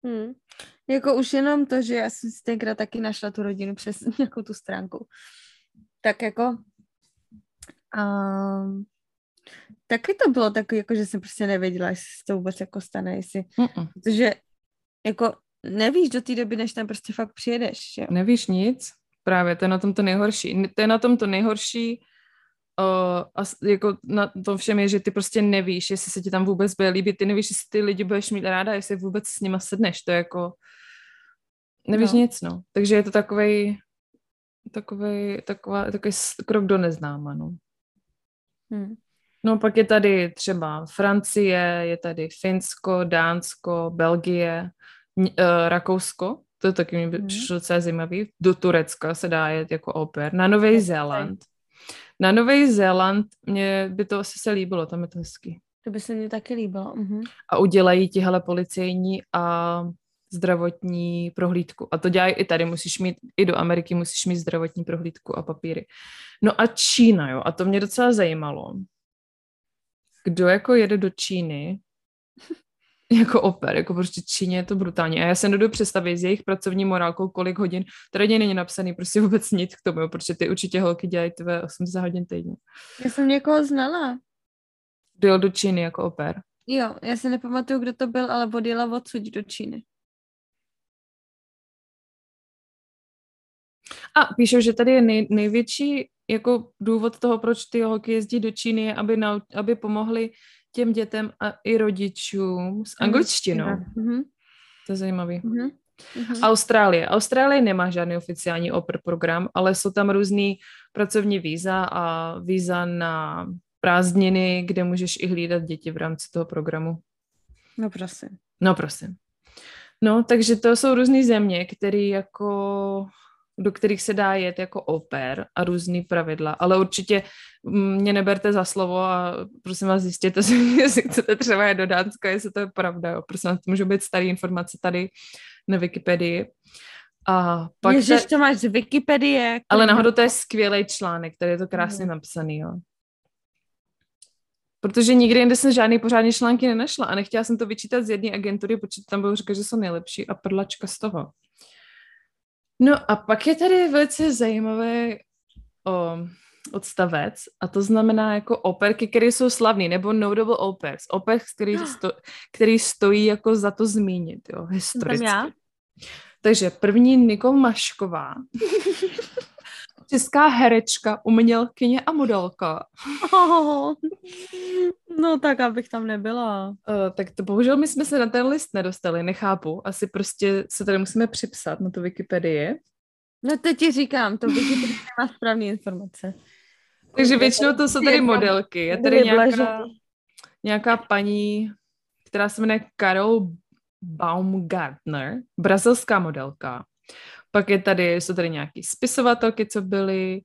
[0.03, 0.34] Hmm.
[0.89, 4.41] Jako už jenom to, že já jsem si tenkrát taky našla tu rodinu přes nějakou
[4.41, 5.07] tu stránku
[6.05, 6.57] tak jako
[7.97, 8.85] um,
[9.87, 13.15] taky to bylo takový, jako že jsem prostě nevěděla, jestli se to vůbec jako stane,
[13.15, 13.87] jestli, Mm-mm.
[13.93, 14.33] protože
[15.05, 15.33] jako
[15.63, 17.97] nevíš do té doby, než tam prostě fakt přijedeš.
[17.97, 18.07] Jo?
[18.09, 18.91] Nevíš nic,
[19.23, 20.63] právě, to je na tom to nejhorší.
[20.75, 21.99] To je na tom to nejhorší,
[22.79, 26.45] uh, a jako na tom všem je, že ty prostě nevíš, jestli se ti tam
[26.45, 29.59] vůbec bude líbit, ty nevíš, jestli ty lidi budeš mít ráda, jestli vůbec s nima
[29.59, 30.53] sedneš, to je jako,
[31.87, 32.19] nevíš no.
[32.19, 32.61] nic, no.
[32.73, 33.77] Takže je to takovej,
[34.72, 36.13] takový, taková, takový
[36.45, 37.55] krok do neznáma, no.
[38.72, 38.95] Hmm.
[39.43, 44.70] No pak je tady třeba Francie, je tady Finsko, Dánsko, Belgie,
[45.16, 45.26] uh,
[45.68, 47.28] Rakousko, to taky mi hmm.
[47.28, 48.32] přišlo docela zajímavý.
[48.39, 50.34] Do Turecka se dá jet jako oper.
[50.34, 51.45] Na Nový Zéland.
[52.20, 55.61] Na Nový Zéland mě by to asi se líbilo, tam je to hezky.
[55.84, 56.93] To by se mně taky líbilo.
[56.95, 57.24] Uh-huh.
[57.51, 59.84] A udělají tihle policejní a
[60.34, 61.88] zdravotní prohlídku.
[61.91, 65.43] A to dělají i tady, musíš mít, i do Ameriky musíš mít zdravotní prohlídku a
[65.43, 65.86] papíry.
[66.41, 68.73] No a Čína, jo, a to mě docela zajímalo.
[70.23, 71.80] Kdo jako jede do Číny
[73.11, 75.23] jako oper, jako prostě Číně je to brutálně.
[75.23, 79.21] A já se nedodu představit s jejich pracovní morálkou, kolik hodin, tady není napsaný prostě
[79.21, 82.55] vůbec nic k tomu, jo, protože ty určitě holky dělají tvé 80 hodin týdně.
[83.03, 84.19] Já jsem někoho znala.
[85.15, 86.41] Dojel do Číny jako oper.
[86.67, 89.84] Jo, já se nepamatuju, kdo to byl, ale odjela odsud do Číny.
[94.16, 98.51] A píšou, že tady je nej, největší jako důvod toho, proč ty holky jezdí do
[98.51, 100.32] Číny, je, aby, nau, aby pomohli
[100.72, 103.68] těm dětem a i rodičům s angličtinou.
[103.68, 104.24] Mm-hmm.
[104.88, 105.39] To je zajímavý.
[105.39, 105.72] Mm-hmm.
[106.41, 107.07] Austrálie.
[107.07, 110.57] Austrálie nemá žádný oficiální opr program, ale jsou tam různý
[110.91, 113.45] pracovní víza a víza na
[113.80, 116.97] prázdniny, kde můžeš i hlídat děti v rámci toho programu.
[117.78, 118.30] No prosím.
[118.61, 119.16] No prosím.
[120.01, 123.07] No, takže to jsou různé země, které jako
[123.57, 127.23] do kterých se dá jet jako oper a různý pravidla, ale určitě
[127.63, 129.33] mě neberte za slovo a
[129.63, 133.21] prosím vás zjistěte si, jestli chcete třeba jet do Dánska, jestli to je pravda, jo.
[133.27, 135.09] prosím vás, to můžou být staré informace tady
[135.67, 136.45] na Wikipedii.
[137.27, 138.27] A pak Ježiš, se...
[138.27, 139.61] to máš z Wikipedie.
[139.69, 142.09] Ale nahoru to je skvělý článek, který je to krásně mm.
[142.09, 142.71] napsaný, jo.
[144.79, 148.31] Protože nikdy jinde jsem žádný pořádný články nenašla a nechtěla jsem to vyčítat z jedné
[148.31, 151.31] agentury, protože tam bylo říkat, že jsou nejlepší a prdlačka z toho.
[152.80, 155.19] No a pak je tady velice zajímavý
[155.88, 156.17] o,
[156.73, 161.03] odstavec a to znamená jako operky, které jsou slavné, nebo notable opers.
[161.09, 162.11] Opers, který, sto,
[162.53, 165.26] který stojí jako za to zmínit, jo, historicky.
[166.41, 168.36] Takže první Nikol Mašková.
[170.09, 172.85] Česká herečka, umělkyně a modelka.
[173.33, 173.93] Oh,
[175.19, 176.69] no tak, abych tam nebyla.
[176.69, 176.75] Uh,
[177.13, 179.87] tak to bohužel my jsme se na ten list nedostali, nechápu.
[179.87, 182.79] Asi prostě se tady musíme připsat na tu Wikipedii.
[183.43, 186.33] No to ti říkám, to Wikipedia nemá správné informace.
[187.15, 188.85] Takže většinou to jsou tady modelky.
[188.85, 189.83] Je tady nějaká,
[190.63, 191.71] nějaká paní,
[192.25, 193.47] která se jmenuje Carol
[194.01, 196.85] Baumgartner, brazilská modelka.
[197.55, 200.41] Pak je tady, jsou tady nějaký spisovatelky, co byly.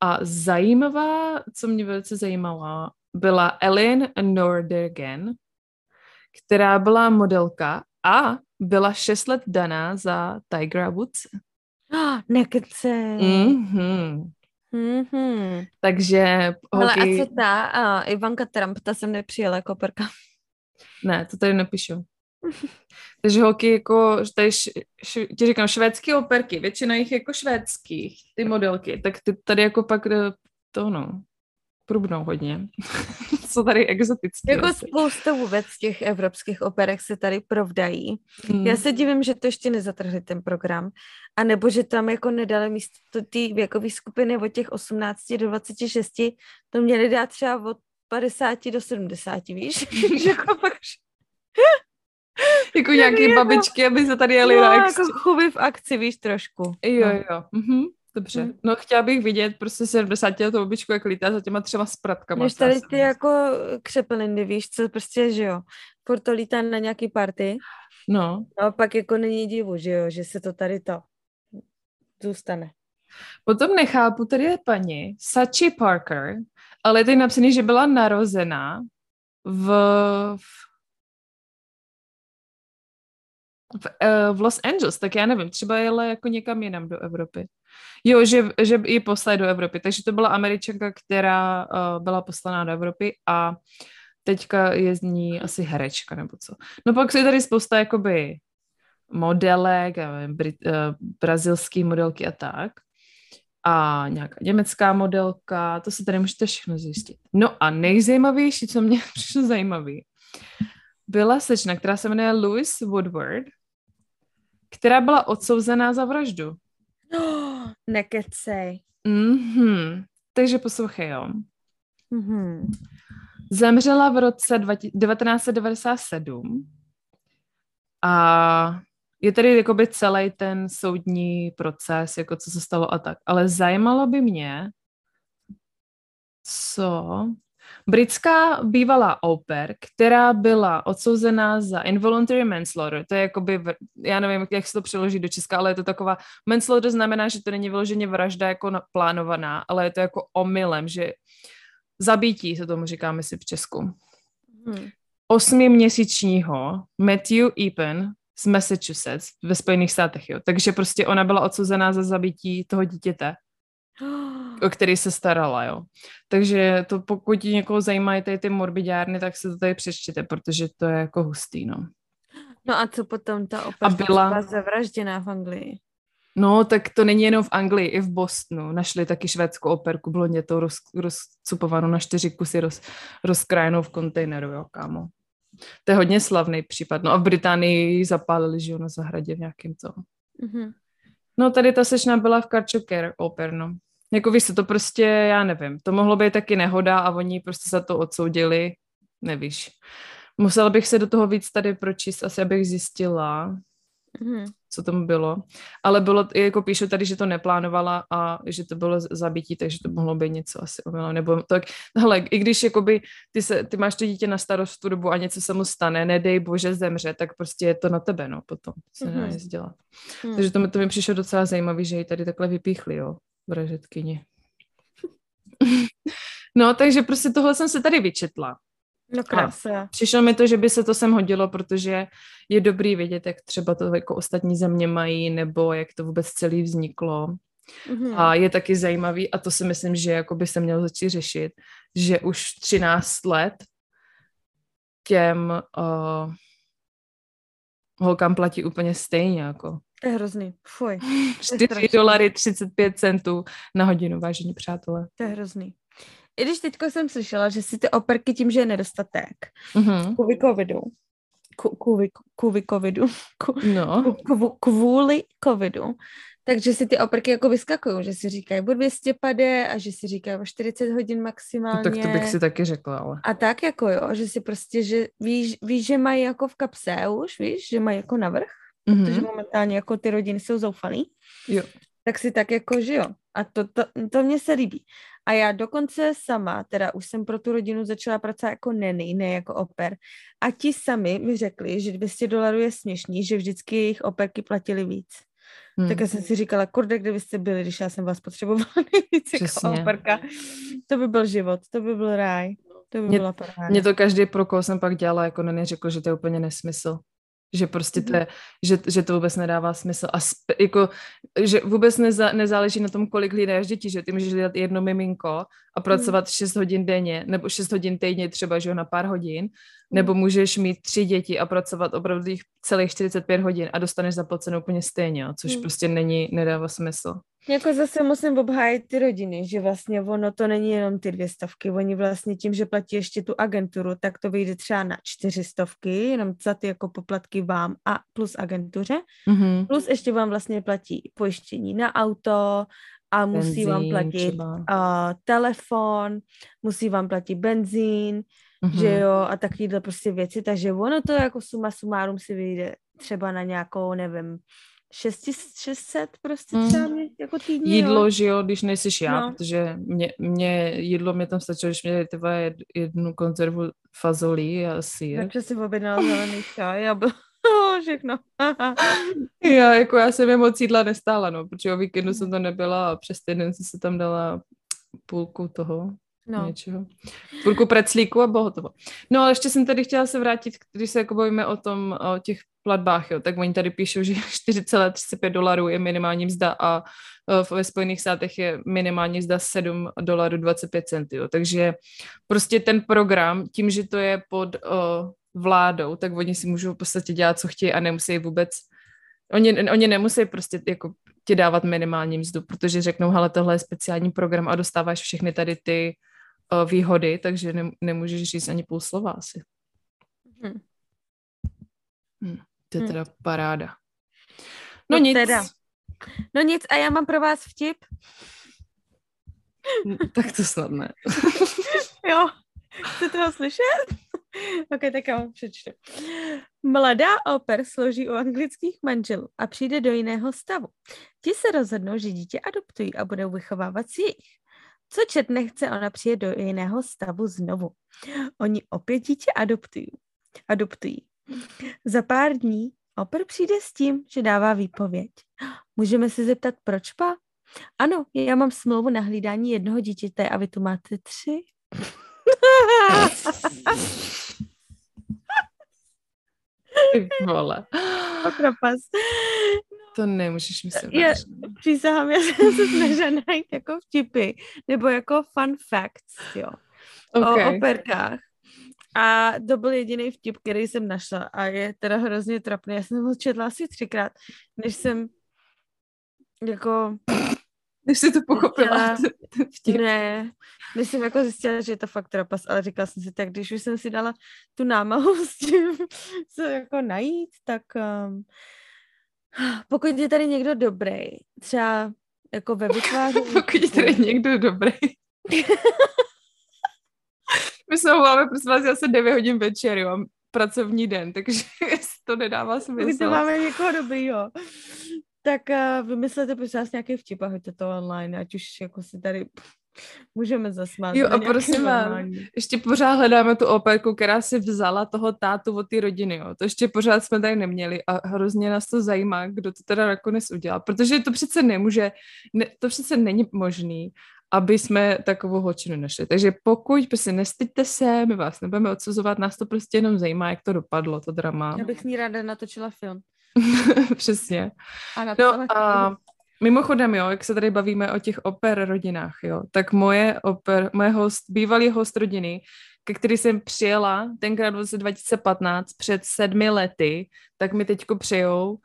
[0.00, 5.32] A zajímavá, co mě velice zajímala, byla Ellen Nordegen,
[6.38, 11.20] která byla modelka a byla šest let daná za Tigera Woods.
[11.92, 12.88] Oh, nekece.
[13.18, 14.30] Mm-hmm.
[14.74, 15.66] Mm-hmm.
[15.80, 17.00] Takže holky...
[17.00, 17.72] Ale a co ta
[18.04, 20.04] uh, Ivanka Trump, ta sem nepřijela jako perka.
[21.04, 22.04] Ne, to tady nepíšu.
[23.22, 24.70] Takže holky jako, tady š,
[25.04, 29.82] š, ti říkám, švédské operky, většina jich jako švédských, ty modelky, tak ty tady jako
[29.82, 30.32] pak eh,
[30.70, 31.22] to no,
[31.86, 32.68] průbnou hodně.
[33.48, 34.52] Co tady exotické.
[34.52, 34.86] Jako asi.
[34.88, 38.16] spousta vůbec těch evropských operek se tady provdají.
[38.44, 38.66] Hmm.
[38.66, 40.90] Já se divím, že to ještě nezatrhli ten program.
[41.36, 46.12] A nebo že tam jako nedali místo ty věkové skupiny od těch 18 do 26,
[46.70, 47.76] to měli dát třeba od
[48.08, 49.86] 50 do 70, víš?
[50.26, 50.72] jako pak...
[52.76, 53.34] jako nějaký jako...
[53.34, 56.62] babičky, aby se tady jeli no, na jako chuby v akci, víš, trošku.
[56.82, 57.12] Jo, no.
[57.30, 57.44] jo.
[57.52, 57.84] Mhm.
[58.16, 58.42] Dobře.
[58.42, 58.58] Hmm.
[58.62, 62.44] No chtěla bych vidět prostě 70 letou babičku, jak lítá za těma třema spratkama.
[62.44, 63.28] Než tady ty jako
[63.82, 65.60] křepelindy, víš, co prostě, že jo,
[66.06, 67.58] furt to lítá na nějaký party.
[68.08, 68.46] No.
[68.60, 71.00] No a pak jako není divu, že jo, že se to tady to
[72.22, 72.70] zůstane.
[73.44, 76.36] Potom nechápu, tady je paní Sachi Parker,
[76.84, 78.82] ale je tady napsaný, že byla narozená
[79.44, 79.66] v,
[80.36, 80.73] v
[83.74, 87.48] v, uh, v Los Angeles, tak já nevím, třeba jela jako někam jinam do Evropy.
[88.04, 92.64] Jo, že, že ji poslali do Evropy, takže to byla američanka, která uh, byla poslaná
[92.64, 93.56] do Evropy a
[94.24, 96.54] teďka je z ní asi herečka nebo co.
[96.86, 98.36] No pak je tady spousta jakoby
[99.12, 99.96] modelek,
[100.26, 100.72] brit, uh,
[101.20, 102.72] brazilský modelky a tak.
[103.66, 107.16] A nějaká německá modelka, to se tady můžete všechno zjistit.
[107.32, 110.04] No a nejzajímavější, co mě přišlo zajímavý,
[111.08, 113.46] byla sečna, která se jmenuje Louis Woodward,
[114.74, 116.56] která byla odsouzená za vraždu.
[117.18, 118.82] Oh, nekecej.
[119.08, 120.04] Mm-hmm.
[120.32, 121.28] Takže poslouchej, jo.
[122.12, 122.66] Mm-hmm.
[123.50, 126.70] Zemřela v roce 1997
[128.02, 128.80] a
[129.20, 133.18] je tady jakoby celý ten soudní proces, jako co se stalo a tak.
[133.26, 134.70] Ale zajímalo by mě,
[136.42, 137.28] co
[137.86, 143.60] Britská bývalá oper, která byla odsouzená za involuntary manslaughter, to je jakoby,
[144.04, 146.16] já nevím, jak se to přeloží do Česka, ale je to taková,
[146.48, 151.12] manslaughter znamená, že to není vyloženě vražda jako plánovaná, ale je to jako omylem, že
[151.98, 153.94] zabítí se tomu říkáme si v Česku.
[154.66, 154.88] Hmm.
[155.28, 160.40] Osmiměsíčního Matthew Epen z Massachusetts ve Spojených státech, jo.
[160.44, 163.34] Takže prostě ona byla odsouzená za zabití toho dítěte
[164.62, 165.82] o který se starala, jo.
[166.28, 170.86] Takže to pokud někoho zajímají tady ty morbidárny, tak se to tady přečtěte, protože to
[170.86, 171.88] je jako hustý, no.
[172.66, 174.28] No a co potom ta opera byla...
[174.28, 175.78] byla zavražděná v Anglii?
[176.36, 178.72] No, tak to není jenom v Anglii, i v Bostonu.
[178.72, 180.12] Našli taky švédskou operku,
[180.48, 182.80] to roz, rozcupováno na čtyři kusy, roz,
[183.24, 185.06] rozkrájenou v kontejneru, jo, kámo.
[185.84, 187.02] To je hodně slavný případ.
[187.02, 189.88] No a v Británii zapálili, že jo, na zahradě v nějakém to.
[190.46, 190.72] Mm-hmm.
[191.38, 193.74] No tady ta sečna byla v Karčoker oper, no.
[194.14, 197.80] Jako víš to prostě, já nevím, to mohlo být taky nehoda a oni prostě za
[197.80, 198.72] to odsoudili,
[199.22, 199.70] nevíš.
[200.38, 203.56] Musela bych se do toho víc tady pročíst, asi abych zjistila,
[204.20, 204.44] mm.
[204.70, 205.36] co tomu bylo.
[205.82, 209.90] Ale bylo, jako píšu tady, že to neplánovala a že to bylo zabití, takže to
[209.90, 211.14] mohlo být něco asi omylem.
[211.14, 211.62] Nebo tak,
[211.98, 213.00] hele, i když jakoby
[213.32, 216.04] ty, se, ty máš to dítě na starost tu dobu a něco se mu stane,
[216.04, 219.14] nedej bože zemře, tak prostě je to na tebe, no, potom se mm-hmm.
[219.14, 219.74] nedá nic dělat.
[220.24, 220.34] Mm.
[220.34, 223.16] Takže to, to mi přišlo docela zajímavé, že ji tady takhle vypíchli, jo
[223.46, 224.24] vražetkyni.
[226.56, 228.58] no, takže prostě tohle jsem se tady vyčetla.
[229.16, 229.88] No krása.
[229.90, 232.06] Přišlo mi to, že by se to sem hodilo, protože
[232.48, 236.62] je dobrý vědět, jak třeba to jako ostatní země mají, nebo jak to vůbec celý
[236.62, 237.36] vzniklo.
[237.86, 238.14] Mm-hmm.
[238.16, 241.52] A je taky zajímavý, a to si myslím, že jako by se mělo začít řešit,
[241.96, 243.54] že už 13 let
[245.06, 246.34] těm uh,
[247.98, 249.78] holkám platí úplně stejně, jako.
[250.04, 250.54] To je hrozný.
[250.66, 250.98] Fuj.
[251.40, 253.44] 4 dolary 35 centů
[253.74, 255.08] na hodinu, vážení přátelé.
[255.16, 255.74] To je hrozný.
[256.36, 259.36] I když teďko jsem slyšela, že si ty operky tím, že je nedostatek,
[259.74, 260.14] mm-hmm.
[260.14, 260.80] kvůli covidu,
[261.78, 263.06] kvůli, kvůli covidu,
[263.74, 264.16] no.
[264.60, 265.94] kvůli covidu,
[266.44, 270.06] takže si ty operky jako vyskakují, že si říkají o 200 pade a že si
[270.08, 271.78] říkají o 40 hodin maximálně.
[271.78, 273.20] No, tak to bych si taky řekla, ale.
[273.24, 277.08] A tak jako jo, že si prostě, že víš, víš, že mají jako v kapse
[277.08, 279.04] už, víš, že mají jako navrh mm-hmm.
[279.04, 281.10] protože momentálně jako ty rodiny jsou zoufalý,
[281.48, 281.62] jo.
[282.04, 283.04] tak si tak jako, jo.
[283.34, 284.84] A to, to, to mně se líbí.
[285.26, 289.32] A já dokonce sama, teda už jsem pro tu rodinu začala pracovat jako neny, ne
[289.32, 289.96] jako oper.
[290.40, 294.84] A ti sami mi řekli, že 200 dolarů je směšný, že vždycky jejich operky platili
[294.84, 295.08] víc.
[295.78, 295.88] Hmm.
[295.88, 299.32] Tak já jsem si říkala, kurde, kde byste byli, když já jsem vás potřebovala nejvíc
[299.32, 300.20] jako operka.
[300.86, 302.54] To by byl život, to by byl ráj.
[302.88, 303.68] To by mě, byla paráda.
[303.70, 306.40] Mě to každý, pro koho jsem pak dělala, jako neny řekl, že to je úplně
[306.40, 306.98] nesmysl
[307.54, 308.20] že prostě to mhm.
[308.20, 308.26] je,
[308.62, 310.88] že, že to vůbec nedává smysl a sp, jako,
[311.42, 315.44] že vůbec neza, nezáleží na tom, kolik hlídáš děti, že ty můžeš hlídat jedno miminko
[315.76, 319.48] a pracovat 6 hodin denně, nebo 6 hodin týdně třeba, že jo, na pár hodin,
[319.94, 324.82] nebo můžeš mít tři děti a pracovat opravdu celých 45 hodin a dostaneš zaplacenou úplně
[324.82, 325.60] stejně, což hmm.
[325.60, 327.14] prostě není, nedává smysl.
[327.48, 331.70] Jako zase musím obhájit ty rodiny, že vlastně ono to není jenom ty dvě stovky,
[331.70, 335.90] oni vlastně tím, že platí ještě tu agenturu, tak to vyjde třeba na čtyři stovky,
[335.90, 339.66] jenom za ty jako poplatky vám a plus agentuře, mm-hmm.
[339.66, 342.66] plus ještě vám vlastně platí pojištění na auto,
[343.14, 344.54] a musí benzín, vám platit uh,
[345.24, 346.18] telefon,
[346.62, 348.22] musí vám platit benzín,
[348.64, 348.80] mm-hmm.
[348.80, 353.32] že jo, a takovýhle prostě věci, takže ono to jako suma sumárum si vyjde třeba
[353.32, 354.38] na nějakou, nevím,
[354.92, 356.68] 600 prostě mm.
[356.68, 358.10] třeba mě, jako týdně, Jídlo, jo.
[358.10, 359.32] že jo, když nejsi já, no.
[359.32, 362.32] protože mě, mě, jídlo mě tam stačilo, když mě třeba
[362.74, 363.62] jednu konzervu
[364.00, 365.18] fazolí a sír.
[365.20, 367.12] Takže si objednala zelený čaj a bylo
[367.82, 368.18] všechno.
[369.44, 372.90] já, jako já jsem je moc jídla nestála, no, protože o víkendu jsem to nebyla
[372.90, 374.42] a přes týden jsem se tam dala
[375.06, 375.90] půlku toho
[376.26, 376.46] no.
[376.46, 376.86] něčeho.
[377.42, 378.68] Půlku preclíku a bylo hotovo.
[379.10, 382.18] No ale ještě jsem tady chtěla se vrátit, když se jako bavíme o tom, o
[382.18, 384.12] těch platbách, jo, tak oni tady píšou, že
[384.50, 386.82] 4,35 dolarů je minimální mzda a
[387.50, 391.16] e, ve Spojených státech je minimální mzda 7 dolarů 25 centů.
[391.32, 391.74] Takže
[392.26, 394.60] prostě ten program, tím, že to je pod o,
[395.34, 398.50] vládou, tak oni si můžou v podstatě dělat, co chtějí a nemusí vůbec
[399.32, 400.92] Oni, oni nemusí prostě jako
[401.24, 405.56] ti dávat minimální mzdu, protože řeknou, hele, tohle je speciální program a dostáváš všechny tady
[405.62, 405.96] ty
[406.64, 409.42] výhody, takže ne, nemůžeš říct ani půl slova asi.
[410.42, 410.60] Hmm.
[412.22, 412.38] Hmm,
[412.68, 412.86] to je hmm.
[412.86, 413.66] teda paráda.
[414.90, 415.14] No, no nic.
[415.14, 415.44] Teda.
[416.34, 417.76] No nic, a já mám pro vás vtip.
[420.14, 420.92] tak to snad ne.
[422.08, 422.28] jo,
[422.84, 424.04] chcete ho slyšet?
[424.70, 425.70] ok, tak já vám přečtu.
[426.62, 430.66] Mladá oper složí u anglických manželů a přijde do jiného stavu.
[431.20, 434.43] Ti se rozhodnou, že dítě adoptují a budou vychovávat si jejich.
[434.94, 437.70] Co čet nechce, ona přijde do jiného stavu znovu.
[438.40, 439.86] Oni opět dítě adoptují.
[440.48, 441.06] adoptují.
[441.84, 445.10] Za pár dní oper přijde s tím, že dává výpověď.
[445.76, 447.16] Můžeme se zeptat, proč pa?
[447.78, 451.40] Ano, já mám smlouvu na hlídání jednoho dítěte a vy tu máte tři.
[456.94, 457.66] Ty vole.
[458.28, 458.80] Okrapas.
[459.96, 461.12] To nemůžeš mi se já,
[461.58, 464.32] Přísahám, já jsem se snažila najít jako vtipy,
[464.68, 466.48] nebo jako fun facts, jo.
[467.12, 467.44] Okay.
[467.44, 468.18] O operkách.
[468.96, 472.74] A to byl jediný vtip, který jsem našla a je teda hrozně trapný.
[472.74, 474.12] Já jsem ho četla asi třikrát,
[474.64, 475.08] než jsem
[476.46, 476.96] jako
[477.86, 478.96] než jsi to pochopila.
[479.56, 479.76] Vtip.
[479.76, 480.30] Ne,
[480.76, 483.52] než jsem jako zjistila, že je to fakt trapas, ale říkala jsem si, tak když
[483.52, 484.14] už jsem si dala
[484.54, 485.76] tu námahu s tím,
[486.34, 487.62] co jako najít, tak
[488.06, 488.22] um,
[489.68, 491.04] pokud je tady někdo dobrý,
[491.40, 491.92] třeba
[492.34, 493.26] jako ve vytváření...
[493.32, 494.72] pokud je tady někdo dobrý.
[497.70, 501.44] My se voláme, prosím vás, asi 9 hodin večer, jo, pracovní den, takže
[502.04, 502.86] to nedává smysl.
[502.86, 504.30] My to máme někoho dobrýho
[505.24, 509.00] tak uh, vymyslete prosím vás nějaký vtip a hoďte to online, ať už jako si
[509.00, 509.26] tady
[510.14, 510.96] můžeme zasmát.
[510.96, 515.68] Jo a prosím vám, ještě pořád hledáme tu operku, která si vzala toho tátu od
[515.68, 516.34] té rodiny, jo.
[516.38, 520.30] To ještě pořád jsme tady neměli a hrozně nás to zajímá, kdo to teda nakonec
[520.30, 521.92] udělal, protože to přece nemůže,
[522.32, 523.92] ne, to přece není možný,
[524.32, 526.06] aby jsme takovou holčinu našli.
[526.06, 530.42] Takže pokud prostě nestyďte se, my vás nebudeme odsuzovat, nás to prostě jenom zajímá, jak
[530.42, 531.56] to dopadlo, to drama.
[531.58, 533.00] Já bych s ní ráda natočila film.
[533.96, 534.50] Přesně.
[534.96, 535.96] A na no, a
[536.42, 540.90] mimochodem, jo, jak se tady bavíme o těch oper rodinách, jo, tak moje oper, moje
[540.90, 542.40] host, bývalý host rodiny,
[542.84, 547.08] ke který jsem přijela tenkrát v roce 2015 před sedmi lety,
[547.38, 548.58] tak mi teďko přejou uh,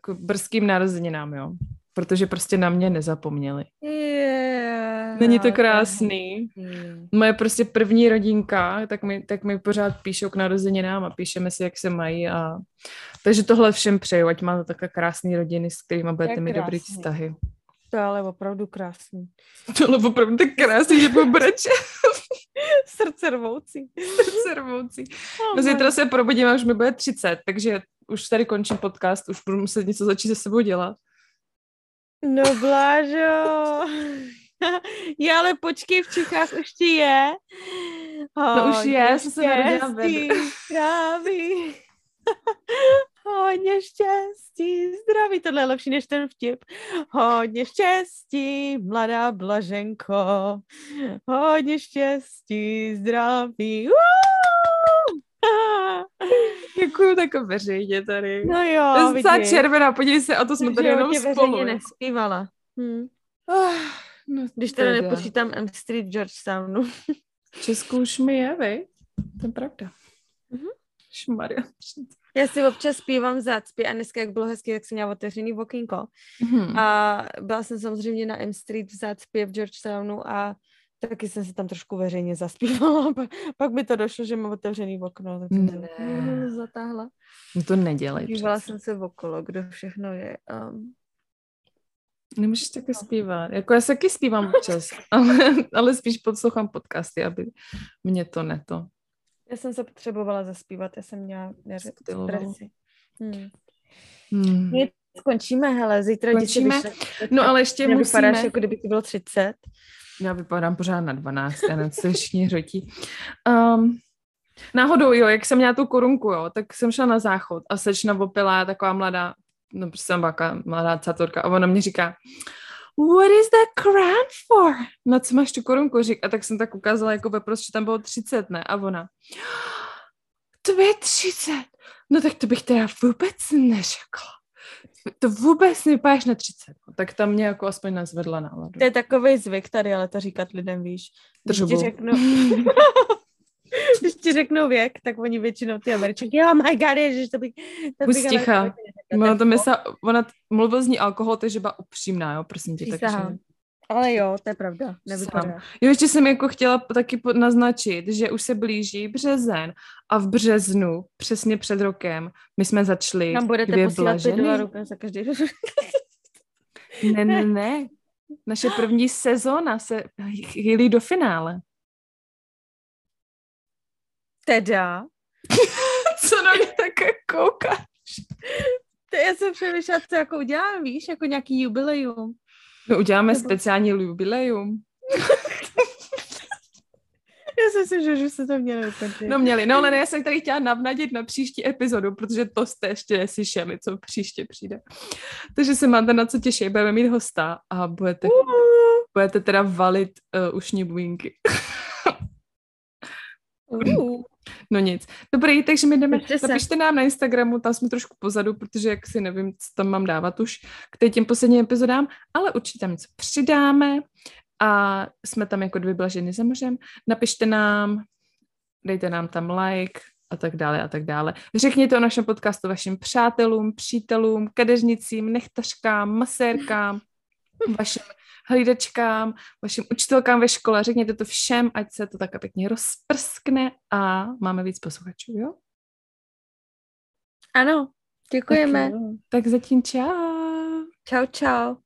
[0.00, 1.52] k brzkým narozeninám, jo
[1.94, 3.64] protože prostě na mě nezapomněli.
[3.82, 6.48] Yeah, Není to krásný?
[6.56, 7.08] Mm.
[7.12, 11.62] Moje prostě první rodinka, tak mi, tak mi pořád píšou k narozeninám a píšeme si,
[11.62, 12.28] jak se mají.
[12.28, 12.58] A...
[13.24, 17.34] Takže tohle všem přeju, ať máte takové krásné rodiny, s kterými budete mít dobrý vztahy.
[17.90, 19.28] To je ale opravdu krásný.
[19.76, 21.68] To je opravdu tak krásný, že pobreče.
[22.86, 23.90] Srdce rvoucí.
[24.24, 25.04] Srdce rvoucí.
[25.40, 29.28] Oh, no zítra se probudím a už mi bude 30, takže už tady končím podcast,
[29.28, 30.96] už budu muset něco začít se sebou dělat.
[32.24, 33.82] No Blážo.
[35.18, 37.32] Já ale počkej, v Čechách už ti je.
[38.36, 39.88] Oh, no už je, jsem se narodila
[40.68, 41.74] Zdraví.
[43.26, 46.64] Hodně štěstí, zdraví, tohle je lepší než ten vtip.
[47.10, 50.14] Hodně štěstí, mladá Blaženko.
[51.28, 53.88] Hodně štěstí, zdraví.
[56.80, 58.44] Děkuju tak veřejně tady.
[58.46, 61.64] No jo, je červená, podívej se, a to jsme tady jenom spolu.
[61.64, 62.48] nespívala.
[62.80, 63.06] Hm.
[63.48, 66.82] Ah, No, Když teda, teda nepočítám M Street Georgetownu.
[67.54, 68.86] V Česku už mi je, vej?
[69.40, 69.92] To je pravda.
[70.52, 70.70] Mm-hmm.
[71.12, 71.62] Šmaria.
[72.36, 75.52] Já si občas zpívám v zácpě a dneska, jak bylo hezky, tak jsem měla otevřený
[75.52, 75.96] okýnko.
[75.96, 76.78] Mm-hmm.
[76.78, 80.56] A byla jsem samozřejmě na M Street v zácpě v Georgetownu a
[81.08, 83.12] taky jsem se tam trošku veřejně zaspívala.
[83.16, 85.40] Pak, pak mi to došlo, že mám otevřený okno.
[85.40, 86.50] Tak jsem ne.
[86.56, 87.08] zatáhla.
[87.56, 88.26] No to nedělej.
[88.26, 90.38] Dívala jsem se okolo, kdo všechno je.
[90.70, 90.94] Um,
[92.38, 93.52] Nemůžeš taky zpívat.
[93.52, 95.36] Jako já se taky zpívám občas, ale,
[95.74, 97.46] ale spíš poslouchám podcasty, aby
[98.04, 98.86] mě to neto.
[99.50, 101.54] Já jsem se potřebovala zaspívat, já jsem měla
[102.08, 102.70] depresi.
[103.20, 103.48] Hmm.
[104.32, 104.70] Hmm.
[104.70, 106.82] My skončíme, hele, zítra skončíme.
[107.30, 108.04] No ale ještě musíme.
[108.04, 109.54] Vypadáš, jako kdyby ti bylo 30.
[110.20, 112.92] Já vypadám pořád na 12, já se všichni hrotí.
[113.48, 113.98] Um,
[114.74, 118.20] náhodou, jo, jak jsem měla tu korunku, jo, tak jsem šla na záchod a sečna
[118.20, 119.34] opila taková mladá
[119.72, 120.24] no prostě jsem
[120.64, 122.16] mladá catorka a ona mě říká,
[122.98, 124.74] what is that crown for?
[125.06, 126.02] Na co máš tu korunku?
[126.02, 128.64] Řík, a tak jsem tak ukázala, jako prostě tam bylo 30, ne?
[128.64, 129.06] A ona,
[130.62, 131.64] to je 30.
[132.10, 134.41] No tak to bych teda vůbec neřekla.
[135.18, 136.72] To vůbec nevypadáš na 30.
[136.88, 138.78] No, tak tam mě jako aspoň nazvedla náladu.
[138.78, 141.08] To je takový zvyk tady, ale to říkat lidem, víš.
[141.46, 141.66] Držbu.
[141.66, 142.12] Když ti řeknu,
[144.00, 147.52] Když ti řeknou věk, tak oni většinou ty američanky, oh my god, ježiš, to bych...
[147.98, 148.74] To bych ticha.
[149.12, 152.86] Ona, to mysla, ona mluvil z ní alkohol, takže byla upřímná, jo, prosím tě.
[152.86, 153.16] Takže...
[153.92, 155.62] Ale jo, to je pravda, nevypadá.
[155.80, 159.72] Jo, ještě jsem jako chtěla taky naznačit, že už se blíží březen
[160.08, 164.86] a v březnu, přesně před rokem, my jsme začali Nám budete dvě posílat blaženy.
[164.86, 165.24] za každý
[167.14, 167.88] Ne, ne, ne.
[168.46, 170.04] Naše první sezóna se
[170.46, 171.60] chýlí do finále.
[174.44, 175.06] Teda?
[176.28, 177.86] Co na mě také koukáš?
[179.10, 182.34] To já jsem přemýšlela, co jako uděláme, víš, jako nějaký jubileum.
[182.88, 183.44] No uděláme Nebo...
[183.44, 184.82] speciální jubileum.
[187.58, 189.28] já si myslím, že už se to měli ukončit.
[189.28, 192.66] No měli, no ale ne, já jsem tady chtěla navnadit na příští epizodu, protože to
[192.66, 194.80] jste ještě neslyšeli, co příště přijde.
[195.56, 198.32] Takže se máte na co těšit, budeme mít hosta a budete, uh.
[199.14, 200.10] budete teda valit
[200.50, 201.34] uh, ušní bujinky.
[203.66, 204.22] uh.
[204.70, 205.06] No nic.
[205.34, 209.20] Dobrý, takže my jdeme, napište nám na Instagramu, tam jsme trošku pozadu, protože jak si
[209.20, 210.54] nevím, co tam mám dávat už
[210.90, 214.00] k těm posledním epizodám, ale určitě tam něco přidáme
[214.62, 216.78] a jsme tam jako dvě blaženy za mořem.
[217.08, 218.02] Napište nám,
[218.86, 221.34] dejte nám tam like a tak dále a tak dále.
[221.54, 227.00] Řekněte o našem podcastu vašim přátelům, přítelům, kadeřnicím, nechtařkám, masérkám,
[227.78, 228.02] vašim
[228.48, 234.26] hlídačkám, vašim učitelkám ve škole, řekněte to všem, ať se to tak pěkně rozprskne a
[234.40, 235.54] máme víc posluchačů, jo?
[237.54, 237.88] Ano,
[238.32, 238.90] děkujeme.
[238.90, 240.84] Tak, tak zatím čau.
[241.04, 241.76] Čau, čau.